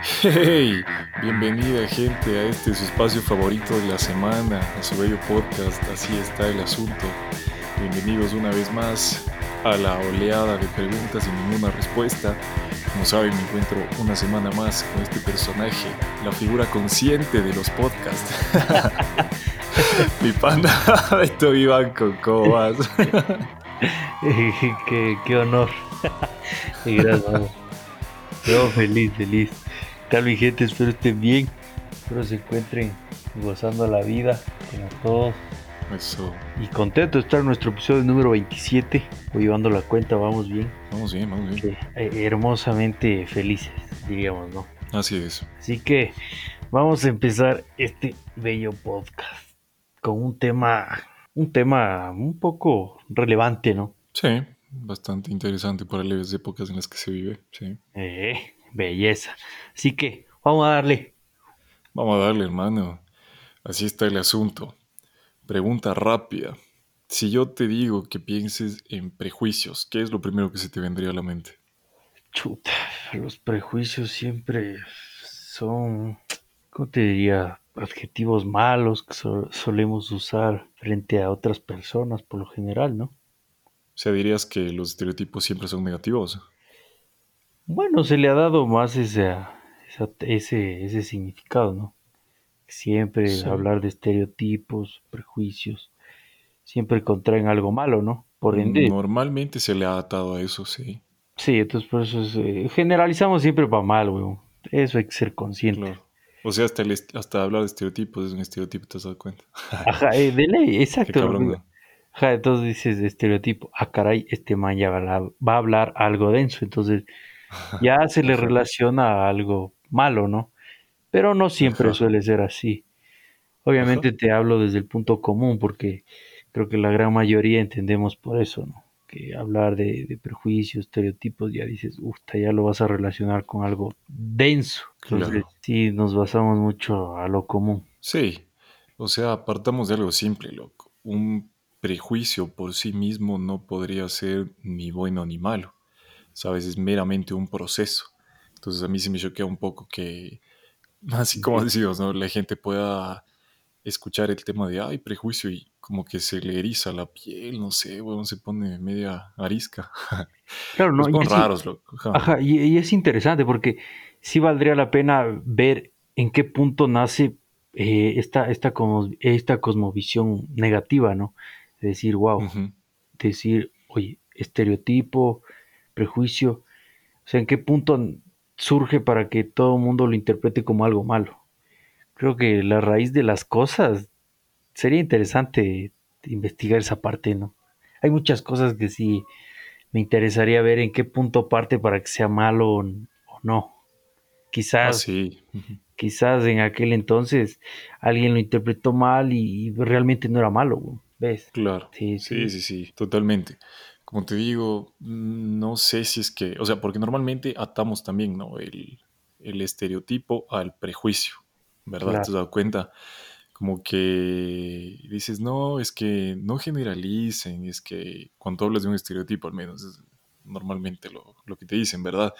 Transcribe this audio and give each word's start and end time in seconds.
Hey, 0.00 0.84
bienvenida 1.20 1.88
gente 1.88 2.38
a 2.38 2.44
este 2.44 2.72
su 2.72 2.84
espacio 2.84 3.20
favorito 3.20 3.76
de 3.80 3.88
la 3.88 3.98
semana, 3.98 4.60
a 4.78 4.82
su 4.82 4.96
bello 4.96 5.18
podcast, 5.26 5.82
así 5.92 6.16
está 6.18 6.46
el 6.46 6.60
asunto. 6.60 7.04
Bienvenidos 7.80 8.32
una 8.32 8.50
vez 8.50 8.72
más 8.72 9.24
a 9.64 9.76
la 9.76 9.98
oleada 9.98 10.56
de 10.56 10.68
preguntas 10.68 11.26
y 11.26 11.50
ninguna 11.50 11.72
respuesta. 11.72 12.36
Como 12.92 13.04
saben, 13.04 13.34
me 13.34 13.42
encuentro 13.42 13.78
una 13.98 14.14
semana 14.14 14.52
más 14.52 14.84
con 14.84 15.02
este 15.02 15.18
personaje, 15.18 15.88
la 16.24 16.30
figura 16.30 16.64
consciente 16.66 17.42
de 17.42 17.52
los 17.52 17.68
podcasts. 17.70 18.34
Mi 20.22 20.30
panda, 20.30 20.70
estoy 21.22 21.62
Iván 21.62 21.90
con 21.90 22.12
Cobas. 22.18 22.76
qué, 24.86 25.18
qué 25.26 25.36
honor. 25.36 25.70
y 26.84 26.96
gracias. 26.96 27.50
Yo 28.46 28.68
feliz, 28.70 29.12
feliz. 29.16 29.50
¿Qué 30.08 30.16
tal 30.16 30.36
gente? 30.36 30.64
Espero 30.64 30.88
estén 30.88 31.20
bien. 31.20 31.46
Espero 31.92 32.24
se 32.24 32.36
encuentren 32.36 32.90
gozando 33.42 33.86
la 33.86 34.00
vida 34.02 34.40
como 34.70 34.88
todos. 35.02 35.34
Eso. 35.94 36.34
Y 36.62 36.66
contento 36.68 37.18
de 37.18 37.24
estar 37.24 37.40
en 37.40 37.46
nuestro 37.46 37.72
episodio 37.72 38.04
número 38.04 38.30
27. 38.30 39.02
Voy 39.34 39.42
llevando 39.42 39.68
la 39.68 39.82
cuenta, 39.82 40.16
vamos 40.16 40.48
bien. 40.48 40.72
Vamos 40.92 41.12
bien, 41.12 41.30
vamos 41.30 41.60
bien. 41.60 41.76
Eh, 41.94 42.24
hermosamente 42.24 43.26
felices, 43.26 43.70
diríamos, 44.08 44.48
¿no? 44.54 44.66
Así 44.94 45.16
es. 45.16 45.46
Así 45.58 45.78
que 45.78 46.14
vamos 46.70 47.04
a 47.04 47.10
empezar 47.10 47.64
este 47.76 48.14
bello 48.34 48.72
podcast 48.72 49.50
con 50.00 50.22
un 50.22 50.38
tema, 50.38 50.88
un 51.34 51.52
tema 51.52 52.10
un 52.12 52.38
poco 52.40 52.98
relevante, 53.10 53.74
¿no? 53.74 53.94
Sí, 54.14 54.40
bastante 54.70 55.30
interesante 55.30 55.84
para 55.84 56.02
las 56.02 56.32
épocas 56.32 56.70
en 56.70 56.76
las 56.76 56.88
que 56.88 56.96
se 56.96 57.10
vive, 57.10 57.40
sí. 57.50 57.76
Eh, 57.92 58.54
belleza. 58.78 59.36
Así 59.74 59.94
que 59.96 60.26
vamos 60.44 60.66
a 60.66 60.70
darle. 60.70 61.14
Vamos 61.94 62.16
a 62.16 62.26
darle, 62.26 62.44
hermano. 62.44 63.00
Así 63.64 63.84
está 63.86 64.06
el 64.06 64.16
asunto. 64.16 64.76
Pregunta 65.46 65.94
rápida. 65.94 66.56
Si 67.08 67.30
yo 67.30 67.50
te 67.50 67.68
digo 67.68 68.04
que 68.04 68.20
pienses 68.20 68.84
en 68.88 69.10
prejuicios, 69.10 69.86
¿qué 69.90 70.02
es 70.02 70.10
lo 70.12 70.20
primero 70.20 70.52
que 70.52 70.58
se 70.58 70.68
te 70.70 70.80
vendría 70.80 71.10
a 71.10 71.14
la 71.14 71.22
mente? 71.22 71.52
Chuta, 72.32 72.72
los 73.12 73.38
prejuicios 73.38 74.10
siempre 74.12 74.76
son, 75.22 76.18
¿cómo 76.70 76.88
te 76.88 77.00
diría? 77.00 77.60
Adjetivos 77.74 78.44
malos 78.44 79.02
que 79.02 79.14
so- 79.14 79.48
solemos 79.52 80.10
usar 80.10 80.68
frente 80.76 81.22
a 81.22 81.30
otras 81.30 81.60
personas 81.60 82.22
por 82.22 82.40
lo 82.40 82.46
general, 82.46 82.96
¿no? 82.98 83.04
O 83.04 84.00
sea, 84.00 84.12
dirías 84.12 84.46
que 84.46 84.72
los 84.72 84.90
estereotipos 84.90 85.44
siempre 85.44 85.68
son 85.68 85.84
negativos. 85.84 86.40
Bueno, 87.68 88.02
se 88.02 88.16
le 88.16 88.28
ha 88.28 88.34
dado 88.34 88.66
más 88.66 88.96
ese, 88.96 89.36
esa- 89.88 90.08
ese, 90.20 90.84
ese 90.84 91.02
significado, 91.02 91.74
¿no? 91.74 91.94
Siempre 92.66 93.28
Sí. 93.28 93.48
hablar 93.48 93.80
de 93.80 93.88
estereotipos, 93.88 95.02
prejuicios, 95.10 95.90
siempre 96.64 97.04
contraen 97.04 97.46
algo 97.46 97.70
malo, 97.70 98.02
¿no? 98.02 98.24
Por 98.38 98.58
ende, 98.58 98.88
Normalmente 98.88 99.60
se 99.60 99.74
le 99.74 99.84
ha 99.84 99.98
atado 99.98 100.34
a 100.34 100.40
eso, 100.40 100.64
sí. 100.64 101.00
sí, 101.36 101.58
entonces 101.58 101.88
por 101.90 102.02
eso 102.02 102.22
es, 102.22 102.34
eh, 102.36 102.68
generalizamos 102.74 103.42
siempre 103.42 103.66
para 103.68 103.82
mal, 103.82 104.08
weón. 104.10 104.38
Eso 104.72 104.98
hay 104.98 105.04
que 105.04 105.12
ser 105.12 105.34
consciente. 105.34 105.80
Claro. 105.80 106.02
O 106.44 106.52
sea, 106.52 106.64
hasta, 106.64 106.82
el 106.82 106.92
hasta 106.92 107.42
hablar 107.42 107.62
de 107.62 107.66
estereotipos 107.66 108.24
es 108.26 108.32
un 108.32 108.40
estereotipo, 108.40 108.86
¿te 108.86 108.96
has 108.96 109.04
dado 109.04 109.18
cuenta? 109.18 109.44
Ajá, 109.70 110.16
eh, 110.16 110.32
de 110.32 110.46
ley, 110.46 110.76
exacto. 110.82 111.20
cabrón, 111.20 111.48
¿no? 111.48 111.64
Ajá, 112.12 112.32
entonces 112.32 112.66
dices 112.66 112.98
de 112.98 113.06
estereotipo, 113.06 113.70
ah, 113.74 113.90
caray, 113.90 114.26
este 114.30 114.56
man 114.56 114.76
ya 114.78 114.88
va 114.90 114.96
a 114.96 114.98
hablar, 115.00 115.22
va 115.46 115.54
a 115.54 115.58
hablar 115.58 115.92
algo 115.96 116.30
denso, 116.32 116.64
entonces 116.64 117.04
ya 117.80 117.96
se 118.08 118.22
le 118.22 118.36
relaciona 118.36 119.24
a 119.26 119.28
algo 119.28 119.72
malo, 119.90 120.28
¿no? 120.28 120.50
Pero 121.10 121.34
no 121.34 121.50
siempre 121.50 121.94
suele 121.94 122.22
ser 122.22 122.40
así. 122.40 122.84
Obviamente 123.64 124.12
te 124.12 124.30
hablo 124.32 124.58
desde 124.60 124.78
el 124.78 124.86
punto 124.86 125.20
común, 125.20 125.58
porque 125.58 126.04
creo 126.52 126.68
que 126.68 126.78
la 126.78 126.90
gran 126.90 127.12
mayoría 127.12 127.60
entendemos 127.60 128.16
por 128.16 128.40
eso, 128.40 128.66
¿no? 128.66 128.84
Que 129.06 129.34
hablar 129.34 129.76
de, 129.76 130.04
de 130.06 130.18
prejuicios, 130.18 130.86
estereotipos, 130.86 131.52
ya 131.52 131.64
dices, 131.64 131.98
uff, 132.00 132.18
ya 132.34 132.52
lo 132.52 132.64
vas 132.64 132.80
a 132.82 132.88
relacionar 132.88 133.46
con 133.46 133.64
algo 133.64 133.92
denso. 134.06 134.82
Entonces, 135.04 135.44
Claro. 135.44 135.48
sí, 135.62 135.92
nos 135.92 136.14
basamos 136.14 136.58
mucho 136.58 137.16
a 137.16 137.28
lo 137.28 137.46
común. 137.46 137.84
Sí, 138.00 138.38
o 138.98 139.08
sea, 139.08 139.44
partamos 139.44 139.88
de 139.88 139.94
algo 139.94 140.12
simple, 140.12 140.52
loco. 140.52 140.90
Un 141.04 141.50
prejuicio 141.80 142.48
por 142.48 142.74
sí 142.74 142.92
mismo 142.92 143.38
no 143.38 143.62
podría 143.66 144.08
ser 144.08 144.48
ni 144.62 144.90
bueno 144.90 145.24
ni 145.24 145.38
malo, 145.38 145.72
¿sabes? 146.38 146.64
Es 146.66 146.78
meramente 146.78 147.34
un 147.34 147.48
proceso. 147.48 148.04
Entonces 148.54 148.82
a 148.82 148.88
mí 148.88 148.98
se 148.98 149.10
me 149.10 149.18
choquea 149.18 149.44
un 149.44 149.56
poco 149.56 149.88
que, 149.90 150.40
así 151.12 151.40
como 151.40 151.64
decimos, 151.64 151.98
¿no? 151.98 152.12
La 152.12 152.28
gente 152.28 152.56
pueda 152.56 153.24
escuchar 153.84 154.30
el 154.30 154.44
tema 154.44 154.68
de, 154.68 154.80
ay, 154.80 154.98
prejuicio 154.98 155.50
y 155.50 155.66
como 155.80 156.04
que 156.04 156.20
se 156.20 156.40
le 156.40 156.58
eriza 156.58 156.92
la 156.92 157.06
piel, 157.06 157.58
no 157.58 157.70
sé, 157.70 158.00
bueno, 158.00 158.24
se 158.24 158.36
pone 158.36 158.78
media 158.78 159.32
arisca. 159.36 159.90
Claro, 160.76 160.92
no, 160.92 161.04
sí- 161.04 161.12
raros, 161.28 161.66
loco. 161.66 161.96
Ajá. 162.14 162.40
Y, 162.40 162.58
y 162.60 162.78
es 162.78 162.92
interesante 162.92 163.44
porque 163.44 163.78
sí 164.20 164.38
valdría 164.38 164.74
la 164.74 164.90
pena 164.90 165.24
ver 165.44 165.90
en 166.16 166.30
qué 166.30 166.44
punto 166.44 166.86
nace 166.88 167.34
eh, 167.74 168.14
esta, 168.16 168.48
esta, 168.50 168.72
cosmo- 168.72 169.10
esta 169.20 169.60
cosmovisión 169.60 170.46
negativa, 170.54 171.14
¿no? 171.14 171.34
De 171.80 171.88
decir, 171.88 172.16
wow, 172.16 172.40
decir, 173.18 173.72
oye, 173.88 174.18
estereotipo, 174.34 175.42
prejuicio, 175.98 176.62
o 177.24 177.24
sea, 177.24 177.40
en 177.40 177.46
qué 177.46 177.58
punto 177.58 177.98
surge 178.56 179.00
para 179.00 179.28
que 179.28 179.42
todo 179.42 179.76
el 179.76 179.82
mundo 179.82 180.06
lo 180.06 180.14
interprete 180.14 180.62
como 180.62 180.84
algo 180.84 181.02
malo. 181.02 181.38
Creo 182.14 182.36
que 182.36 182.62
la 182.62 182.80
raíz 182.80 183.12
de 183.12 183.24
las 183.24 183.44
cosas 183.44 184.08
sería 184.74 185.00
interesante 185.00 185.92
investigar 186.24 186.78
esa 186.78 187.00
parte, 187.00 187.34
¿no? 187.34 187.54
Hay 188.00 188.10
muchas 188.10 188.42
cosas 188.42 188.74
que 188.74 188.88
sí 188.88 189.24
me 189.90 190.00
interesaría 190.00 190.62
ver 190.62 190.78
en 190.78 190.92
qué 190.92 191.02
punto 191.04 191.48
parte 191.48 191.78
para 191.78 192.00
que 192.00 192.06
sea 192.06 192.28
malo 192.28 192.70
o, 192.70 192.82
no. 193.42 193.72
Ah, 193.72 194.48
Quizás, 194.50 195.00
sí. 195.00 195.42
Quizás 195.96 196.44
en 196.44 196.60
aquel 196.60 196.92
entonces 196.92 197.60
alguien 198.00 198.34
lo 198.34 198.38
interpretó 198.38 198.92
mal 198.92 199.32
y, 199.32 199.70
realmente 199.72 200.28
no 200.28 200.38
era 200.38 200.50
malo, 200.50 201.02
¿ves? 201.18 201.50
Claro. 201.52 201.90
Sí, 201.92 202.18
Sí, 202.20 202.48
sí, 202.48 202.60
sí, 202.60 202.92
totalmente. 202.94 203.58
Como 204.08 204.24
te 204.24 204.36
digo, 204.36 204.94
mm, 205.00 205.58
no 205.58 205.76
sé 205.76 206.02
si 206.02 206.20
es 206.20 206.30
que, 206.30 206.56
o 206.58 206.64
sea, 206.64 206.80
porque 206.80 206.98
normalmente 206.98 207.52
atamos 207.58 208.02
también, 208.02 208.38
¿no? 208.38 208.58
El, 208.58 208.98
el 209.38 209.60
estereotipo 209.60 210.46
al 210.48 210.74
prejuicio, 210.74 211.34
¿verdad? 211.84 212.12
Claro. 212.12 212.24
¿Te 212.24 212.30
has 212.30 212.32
dado 212.32 212.50
cuenta? 212.50 212.90
Como 213.52 213.82
que 213.82 214.98
dices, 215.10 215.40
no, 215.40 215.78
es 215.78 215.92
que 215.92 216.34
no 216.38 216.56
generalicen, 216.56 217.66
es 217.66 217.82
que 217.82 218.30
cuando 218.38 218.64
hablas 218.64 218.84
de 218.84 218.88
un 218.88 218.94
estereotipo, 218.94 219.46
al 219.46 219.52
menos, 219.52 219.82
es 219.82 220.02
normalmente 220.42 221.10
lo, 221.10 221.36
lo 221.44 221.56
que 221.58 221.66
te 221.66 221.76
dicen, 221.76 222.02
¿verdad? 222.02 222.32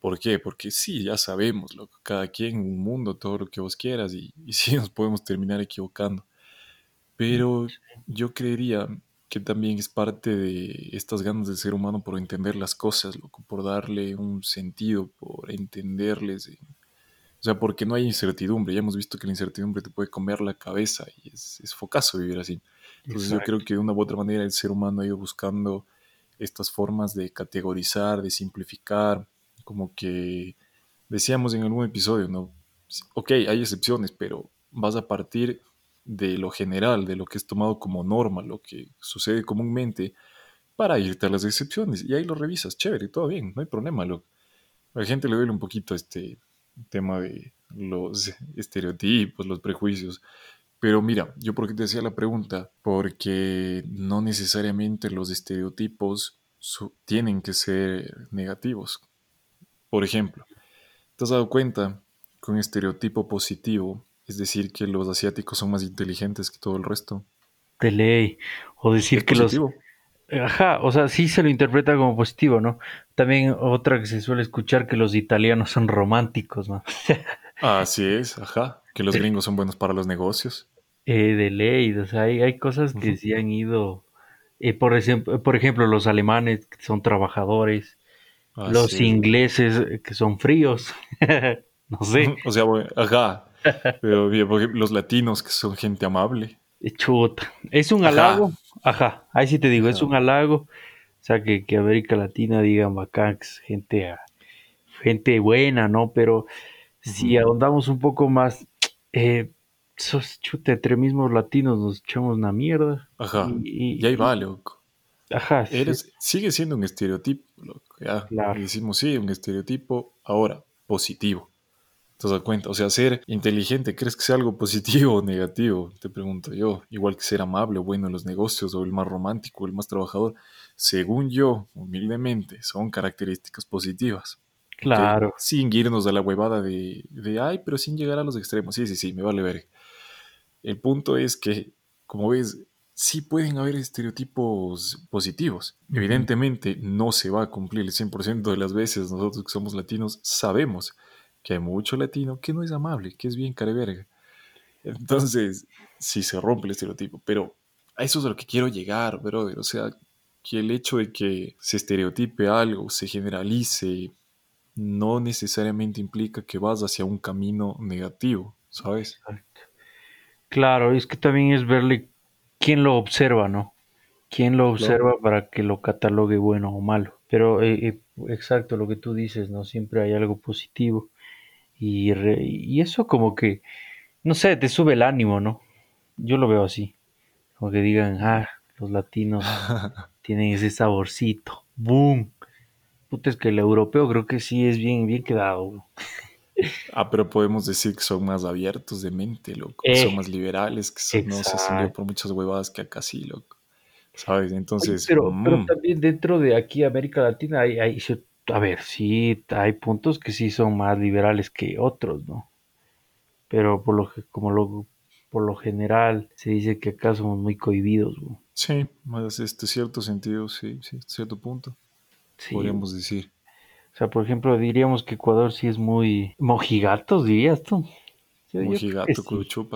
¿Por 0.00 0.18
qué? 0.18 0.38
Porque 0.38 0.70
sí, 0.70 1.02
ya 1.02 1.16
sabemos, 1.16 1.74
loco, 1.74 1.98
cada 2.02 2.28
quien, 2.28 2.58
un 2.58 2.78
mundo, 2.78 3.16
todo 3.16 3.38
lo 3.38 3.46
que 3.46 3.62
vos 3.62 3.74
quieras, 3.74 4.12
y, 4.12 4.34
y 4.44 4.52
sí 4.52 4.76
nos 4.76 4.90
podemos 4.90 5.24
terminar 5.24 5.62
equivocando. 5.62 6.26
Pero 7.16 7.68
yo 8.06 8.34
creería 8.34 8.86
que 9.30 9.38
también 9.38 9.78
es 9.78 9.88
parte 9.88 10.36
de 10.36 10.90
estas 10.92 11.22
ganas 11.22 11.46
del 11.46 11.56
ser 11.56 11.72
humano 11.72 12.02
por 12.02 12.18
entender 12.18 12.56
las 12.56 12.74
cosas, 12.74 13.16
loco, 13.16 13.44
por 13.46 13.62
darle 13.62 14.16
un 14.16 14.42
sentido, 14.42 15.06
por 15.06 15.52
entenderles. 15.52 16.48
eh. 16.48 16.58
O 17.38 17.42
sea, 17.42 17.58
porque 17.58 17.86
no 17.86 17.94
hay 17.94 18.04
incertidumbre. 18.04 18.74
Ya 18.74 18.80
hemos 18.80 18.96
visto 18.96 19.16
que 19.16 19.28
la 19.28 19.32
incertidumbre 19.32 19.82
te 19.82 19.88
puede 19.88 20.10
comer 20.10 20.40
la 20.40 20.52
cabeza 20.52 21.06
y 21.22 21.30
es, 21.32 21.60
es 21.60 21.72
focazo 21.72 22.18
vivir 22.18 22.38
así. 22.40 22.60
Entonces 23.04 23.30
yo 23.30 23.40
creo 23.40 23.60
que 23.60 23.74
de 23.74 23.80
una 23.80 23.92
u 23.92 24.02
otra 24.02 24.16
manera 24.16 24.42
el 24.42 24.50
ser 24.50 24.72
humano 24.72 25.00
ha 25.00 25.06
ido 25.06 25.16
buscando 25.16 25.86
estas 26.40 26.70
formas 26.70 27.14
de 27.14 27.32
categorizar, 27.32 28.20
de 28.20 28.30
simplificar, 28.30 29.26
como 29.64 29.94
que 29.94 30.56
decíamos 31.08 31.54
en 31.54 31.62
algún 31.62 31.86
episodio, 31.86 32.26
¿no? 32.26 32.52
Ok, 33.14 33.30
hay 33.30 33.60
excepciones, 33.60 34.10
pero 34.10 34.50
vas 34.72 34.96
a 34.96 35.06
partir 35.06 35.62
de 36.04 36.38
lo 36.38 36.50
general, 36.50 37.04
de 37.04 37.16
lo 37.16 37.24
que 37.24 37.38
es 37.38 37.46
tomado 37.46 37.78
como 37.78 38.02
norma, 38.02 38.42
lo 38.42 38.60
que 38.60 38.88
sucede 38.98 39.44
comúnmente, 39.44 40.14
para 40.76 40.98
irte 40.98 41.26
a 41.26 41.30
las 41.30 41.44
excepciones. 41.44 42.02
Y 42.02 42.14
ahí 42.14 42.24
lo 42.24 42.34
revisas, 42.34 42.76
chévere, 42.76 43.08
todo 43.08 43.28
bien, 43.28 43.52
no 43.54 43.60
hay 43.60 43.66
problema. 43.66 44.04
A 44.04 44.20
la 44.94 45.04
gente 45.04 45.28
le 45.28 45.36
duele 45.36 45.52
un 45.52 45.58
poquito 45.58 45.94
este 45.94 46.38
tema 46.88 47.20
de 47.20 47.52
los 47.74 48.32
estereotipos, 48.56 49.46
los 49.46 49.60
prejuicios. 49.60 50.22
Pero 50.78 51.02
mira, 51.02 51.34
yo 51.36 51.54
por 51.54 51.68
qué 51.68 51.74
te 51.74 51.82
decía 51.82 52.00
la 52.00 52.14
pregunta, 52.14 52.70
porque 52.82 53.84
no 53.86 54.22
necesariamente 54.22 55.10
los 55.10 55.30
estereotipos 55.30 56.38
tienen 57.04 57.42
que 57.42 57.52
ser 57.52 58.28
negativos. 58.30 59.00
Por 59.90 60.04
ejemplo, 60.04 60.46
¿te 61.16 61.24
has 61.24 61.30
dado 61.30 61.50
cuenta 61.50 62.00
que 62.42 62.50
un 62.50 62.58
estereotipo 62.58 63.28
positivo, 63.28 64.04
es 64.30 64.38
decir, 64.38 64.72
que 64.72 64.86
los 64.86 65.08
asiáticos 65.08 65.58
son 65.58 65.70
más 65.72 65.82
inteligentes 65.82 66.50
que 66.50 66.58
todo 66.58 66.76
el 66.76 66.84
resto? 66.84 67.24
De 67.80 67.90
ley. 67.90 68.38
O 68.76 68.92
decir 68.94 69.18
Es 69.18 69.24
que 69.24 69.34
los. 69.34 69.58
Ajá, 70.32 70.78
o 70.82 70.92
sea, 70.92 71.08
sí 71.08 71.26
se 71.28 71.42
lo 71.42 71.48
interpreta 71.48 71.96
como 71.96 72.16
positivo, 72.16 72.60
¿no? 72.60 72.78
También 73.16 73.54
otra 73.58 73.98
que 73.98 74.06
se 74.06 74.20
suele 74.20 74.42
escuchar 74.42 74.86
que 74.86 74.96
los 74.96 75.16
italianos 75.16 75.70
son 75.72 75.88
románticos, 75.88 76.68
¿no? 76.68 76.84
Así 77.60 78.04
es, 78.04 78.38
ajá, 78.38 78.82
que 78.94 79.02
los 79.02 79.16
gringos 79.16 79.44
son 79.44 79.56
buenos 79.56 79.76
para 79.76 79.92
los 79.94 80.06
negocios. 80.06 80.68
Eh, 81.06 81.34
de 81.34 81.50
ley, 81.50 81.96
o 81.98 82.06
sea, 82.06 82.22
hay, 82.22 82.42
hay 82.42 82.58
cosas 82.58 82.94
que 82.94 82.98
Ujú. 83.12 83.16
sí 83.16 83.32
han 83.32 83.50
ido, 83.50 84.04
eh, 84.60 84.74
por 84.74 84.96
ejemplo, 84.96 85.42
por 85.42 85.56
ejemplo, 85.56 85.86
los 85.86 86.06
alemanes 86.06 86.66
que 86.66 86.82
son 86.82 87.02
trabajadores, 87.02 87.98
los 88.64 88.92
es. 88.92 89.00
ingleses 89.00 89.78
eh, 89.80 90.02
que 90.02 90.14
son 90.14 90.38
fríos, 90.38 90.94
no 91.88 92.02
sé, 92.04 92.36
O 92.44 92.50
sea, 92.52 92.64
bueno, 92.64 92.88
ajá, 92.96 93.49
pero 94.00 94.28
bien, 94.28 94.48
por 94.48 94.60
ejemplo, 94.60 94.80
los 94.80 94.90
latinos 94.92 95.42
que 95.42 95.50
son 95.50 95.76
gente 95.76 96.06
amable. 96.06 96.58
eh, 96.80 96.92
chuta. 96.92 97.52
¿Es 97.70 97.92
un 97.92 98.04
halago? 98.04 98.52
Ajá, 98.82 98.96
Ajá, 99.06 99.28
ahí 99.32 99.46
sí 99.46 99.58
te 99.58 99.68
digo, 99.68 99.88
es 99.88 100.00
un 100.02 100.14
halago, 100.14 100.54
o 100.56 100.68
sea, 101.20 101.42
que, 101.42 101.66
que 101.66 101.76
América 101.76 102.16
Latina 102.16 102.62
digan 102.62 102.94
bacán, 102.94 103.38
gente, 103.66 104.16
gente 105.02 105.38
buena, 105.40 105.88
¿no? 105.88 106.12
Pero 106.12 106.46
si 107.00 107.36
ahondamos 107.36 107.88
un 107.88 107.98
poco 107.98 108.28
más, 108.30 108.66
eh, 109.12 109.52
sos 109.96 110.40
chuta, 110.40 110.72
entre 110.72 110.96
mismos 110.96 111.32
latinos 111.32 111.78
nos 111.78 111.98
echamos 112.00 112.38
una 112.38 112.52
mierda. 112.52 113.10
Ajá. 113.18 113.48
Y 113.64 113.98
Y, 114.02 114.06
ahí 114.06 114.16
va, 114.16 114.34
loco. 114.36 114.82
ajá, 115.30 115.66
sí, 115.66 115.84
sigue 116.18 116.52
siendo 116.52 116.76
un 116.76 116.84
estereotipo, 116.84 117.44
loco, 117.62 117.96
ya. 118.00 118.26
claro, 118.28 118.60
decimos, 118.60 118.98
sí, 118.98 119.16
un 119.18 119.28
estereotipo 119.30 120.14
ahora, 120.24 120.64
positivo. 120.86 121.49
¿Te 122.20 122.28
das 122.28 122.42
cuenta? 122.42 122.68
O 122.68 122.74
sea, 122.74 122.90
ser 122.90 123.22
inteligente, 123.26 123.96
¿crees 123.96 124.14
que 124.14 124.22
sea 124.22 124.34
algo 124.34 124.58
positivo 124.58 125.14
o 125.14 125.22
negativo? 125.22 125.90
Te 126.00 126.10
pregunto 126.10 126.52
yo. 126.52 126.82
Igual 126.90 127.16
que 127.16 127.22
ser 127.22 127.40
amable 127.40 127.78
o 127.78 127.82
bueno 127.82 128.08
en 128.08 128.12
los 128.12 128.26
negocios 128.26 128.74
o 128.74 128.84
el 128.84 128.92
más 128.92 129.08
romántico 129.08 129.66
el 129.66 129.72
más 129.72 129.88
trabajador. 129.88 130.34
Según 130.76 131.30
yo, 131.30 131.68
humildemente, 131.72 132.62
son 132.62 132.90
características 132.90 133.64
positivas. 133.64 134.38
Claro, 134.76 135.34
Sin 135.38 135.72
irnos 135.72 136.06
a 136.06 136.12
la 136.12 136.20
huevada 136.20 136.62
de, 136.62 137.04
de, 137.10 137.40
ay, 137.40 137.60
pero 137.64 137.78
sin 137.78 137.96
llegar 137.96 138.18
a 138.18 138.24
los 138.24 138.36
extremos. 138.36 138.74
Sí, 138.74 138.86
sí, 138.86 138.96
sí, 138.96 139.12
me 139.14 139.22
vale 139.22 139.42
ver. 139.42 139.68
El 140.62 140.78
punto 140.78 141.16
es 141.16 141.38
que, 141.38 141.72
como 142.06 142.28
ves, 142.28 142.58
sí 142.92 143.22
pueden 143.22 143.56
haber 143.56 143.76
estereotipos 143.76 145.06
positivos. 145.10 145.78
Evidentemente 145.92 146.76
no 146.80 147.12
se 147.12 147.30
va 147.30 147.44
a 147.44 147.50
cumplir 147.50 147.86
el 147.86 147.92
100% 147.92 148.50
de 148.50 148.56
las 148.58 148.74
veces. 148.74 149.10
Nosotros 149.10 149.44
que 149.44 149.50
somos 149.50 149.74
latinos 149.74 150.20
sabemos 150.22 150.94
que 151.42 151.54
hay 151.54 151.58
mucho 151.58 151.96
latino 151.96 152.38
que 152.40 152.52
no 152.52 152.62
es 152.62 152.72
amable, 152.72 153.14
que 153.16 153.28
es 153.28 153.36
bien 153.36 153.52
careverga. 153.52 154.06
Entonces, 154.84 155.66
sí 155.98 156.22
se 156.22 156.40
rompe 156.40 156.66
el 156.66 156.72
estereotipo. 156.72 157.20
Pero 157.24 157.54
a 157.96 158.04
eso 158.04 158.18
es 158.18 158.24
a 158.24 158.28
lo 158.28 158.36
que 158.36 158.46
quiero 158.46 158.68
llegar, 158.68 159.20
brother. 159.20 159.58
O 159.58 159.62
sea, 159.62 159.90
que 160.42 160.58
el 160.60 160.70
hecho 160.70 160.98
de 160.98 161.12
que 161.12 161.56
se 161.60 161.76
estereotipe 161.76 162.48
algo, 162.48 162.88
se 162.90 163.06
generalice, 163.06 164.10
no 164.74 165.20
necesariamente 165.20 166.00
implica 166.00 166.42
que 166.42 166.58
vas 166.58 166.80
hacia 166.82 167.04
un 167.04 167.18
camino 167.18 167.76
negativo, 167.80 168.54
¿sabes? 168.70 169.16
exacto. 169.16 169.60
Claro, 170.48 170.94
es 170.94 171.06
que 171.06 171.16
también 171.16 171.52
es 171.52 171.66
verle 171.66 172.08
quién 172.58 172.82
lo 172.82 172.96
observa, 172.96 173.48
¿no? 173.48 173.74
Quién 174.30 174.56
lo 174.56 174.74
Claro. 174.74 174.94
observa 174.94 175.20
para 175.20 175.48
que 175.48 175.62
lo 175.62 175.80
catalogue 175.80 176.38
bueno 176.38 176.70
o 176.74 176.80
malo. 176.80 177.18
Pero 177.28 177.62
eh, 177.62 177.86
eh, 177.86 178.00
exacto 178.28 178.76
lo 178.76 178.88
que 178.88 178.96
tú 178.96 179.14
dices, 179.14 179.48
¿no? 179.50 179.64
Siempre 179.64 180.02
hay 180.02 180.12
algo 180.12 180.38
positivo. 180.38 181.08
Y, 181.80 182.14
re- 182.14 182.42
y 182.44 182.82
eso 182.82 183.08
como 183.08 183.34
que, 183.36 183.62
no 184.24 184.34
sé, 184.34 184.56
te 184.56 184.68
sube 184.70 184.94
el 184.94 185.02
ánimo, 185.02 185.40
¿no? 185.40 185.60
Yo 186.18 186.36
lo 186.38 186.48
veo 186.48 186.64
así. 186.64 186.96
Como 187.56 187.70
que 187.72 187.82
digan, 187.82 188.18
ah, 188.22 188.48
los 188.78 188.90
latinos 188.90 189.44
tienen 190.22 190.54
ese 190.54 190.70
saborcito. 190.70 191.64
¡Boom! 191.76 192.32
Puta, 193.10 193.30
es 193.30 193.36
que 193.36 193.50
el 193.50 193.58
europeo 193.60 194.08
creo 194.08 194.26
que 194.26 194.40
sí 194.40 194.66
es 194.66 194.78
bien, 194.78 195.06
bien 195.06 195.24
quedado. 195.24 195.86
Ah, 196.92 197.08
pero 197.10 197.30
podemos 197.30 197.66
decir 197.66 197.94
que 197.94 198.02
son 198.02 198.24
más 198.24 198.44
abiertos 198.44 199.02
de 199.02 199.10
mente, 199.10 199.54
loco, 199.56 199.86
que 199.88 199.96
son 199.98 200.14
Eh, 200.14 200.16
más 200.16 200.28
liberales, 200.28 200.90
que 200.90 201.00
son- 201.02 201.26
no 201.26 201.42
se 201.44 201.56
hacen 201.56 201.90
por 201.92 202.04
muchas 202.04 202.30
huevadas 202.32 202.70
que 202.70 202.82
acá 202.82 203.02
sí, 203.02 203.24
loco. 203.24 203.56
¿Sabes? 204.14 204.52
Entonces, 204.52 205.08
pero, 205.08 205.38
pero 205.42 205.62
mm, 205.62 205.66
también 205.66 206.00
dentro 206.00 206.38
de 206.38 206.56
aquí 206.56 206.84
América 206.84 207.22
Latina 207.22 207.60
hay, 207.60 207.78
a 208.54 208.58
ver, 208.58 208.82
sí, 208.82 209.44
hay 209.48 209.72
puntos 209.74 210.18
que 210.18 210.32
sí 210.32 210.50
son 210.50 210.76
más 210.76 210.98
liberales 210.98 211.50
que 211.50 211.78
otros, 211.78 212.26
¿no? 212.26 212.50
Pero 213.48 213.82
por 213.84 213.96
lo, 213.96 214.06
ge- 214.06 214.24
como 214.30 214.50
lo, 214.50 214.86
por 215.30 215.42
lo 215.44 215.54
general 215.56 216.30
se 216.36 216.50
dice 216.50 216.78
que 216.78 216.90
acá 216.90 217.14
somos 217.14 217.38
muy 217.38 217.56
cohibidos, 217.56 218.16
¿no? 218.22 218.40
sí, 218.54 218.86
más 219.04 219.40
este 219.40 219.66
cierto 219.66 220.00
sentido, 220.02 220.48
sí, 220.48 220.78
sí, 220.82 220.98
cierto 221.06 221.36
punto, 221.38 221.76
Sí, 222.38 222.54
podríamos 222.54 222.94
decir. 222.94 223.30
o 223.94 223.96
sea, 223.96 224.08
por 224.08 224.24
ejemplo, 224.24 224.56
diríamos 224.58 225.02
que 225.02 225.14
Ecuador 225.16 225.52
sí 225.52 225.66
es 225.68 225.78
muy 225.78 226.34
mojigatos, 226.38 227.24
dirías 227.26 227.62
tú. 227.62 227.84
Yo, 228.52 228.60
yo 228.62 228.68
que 229.06 229.14
Mojigato, 229.14 229.22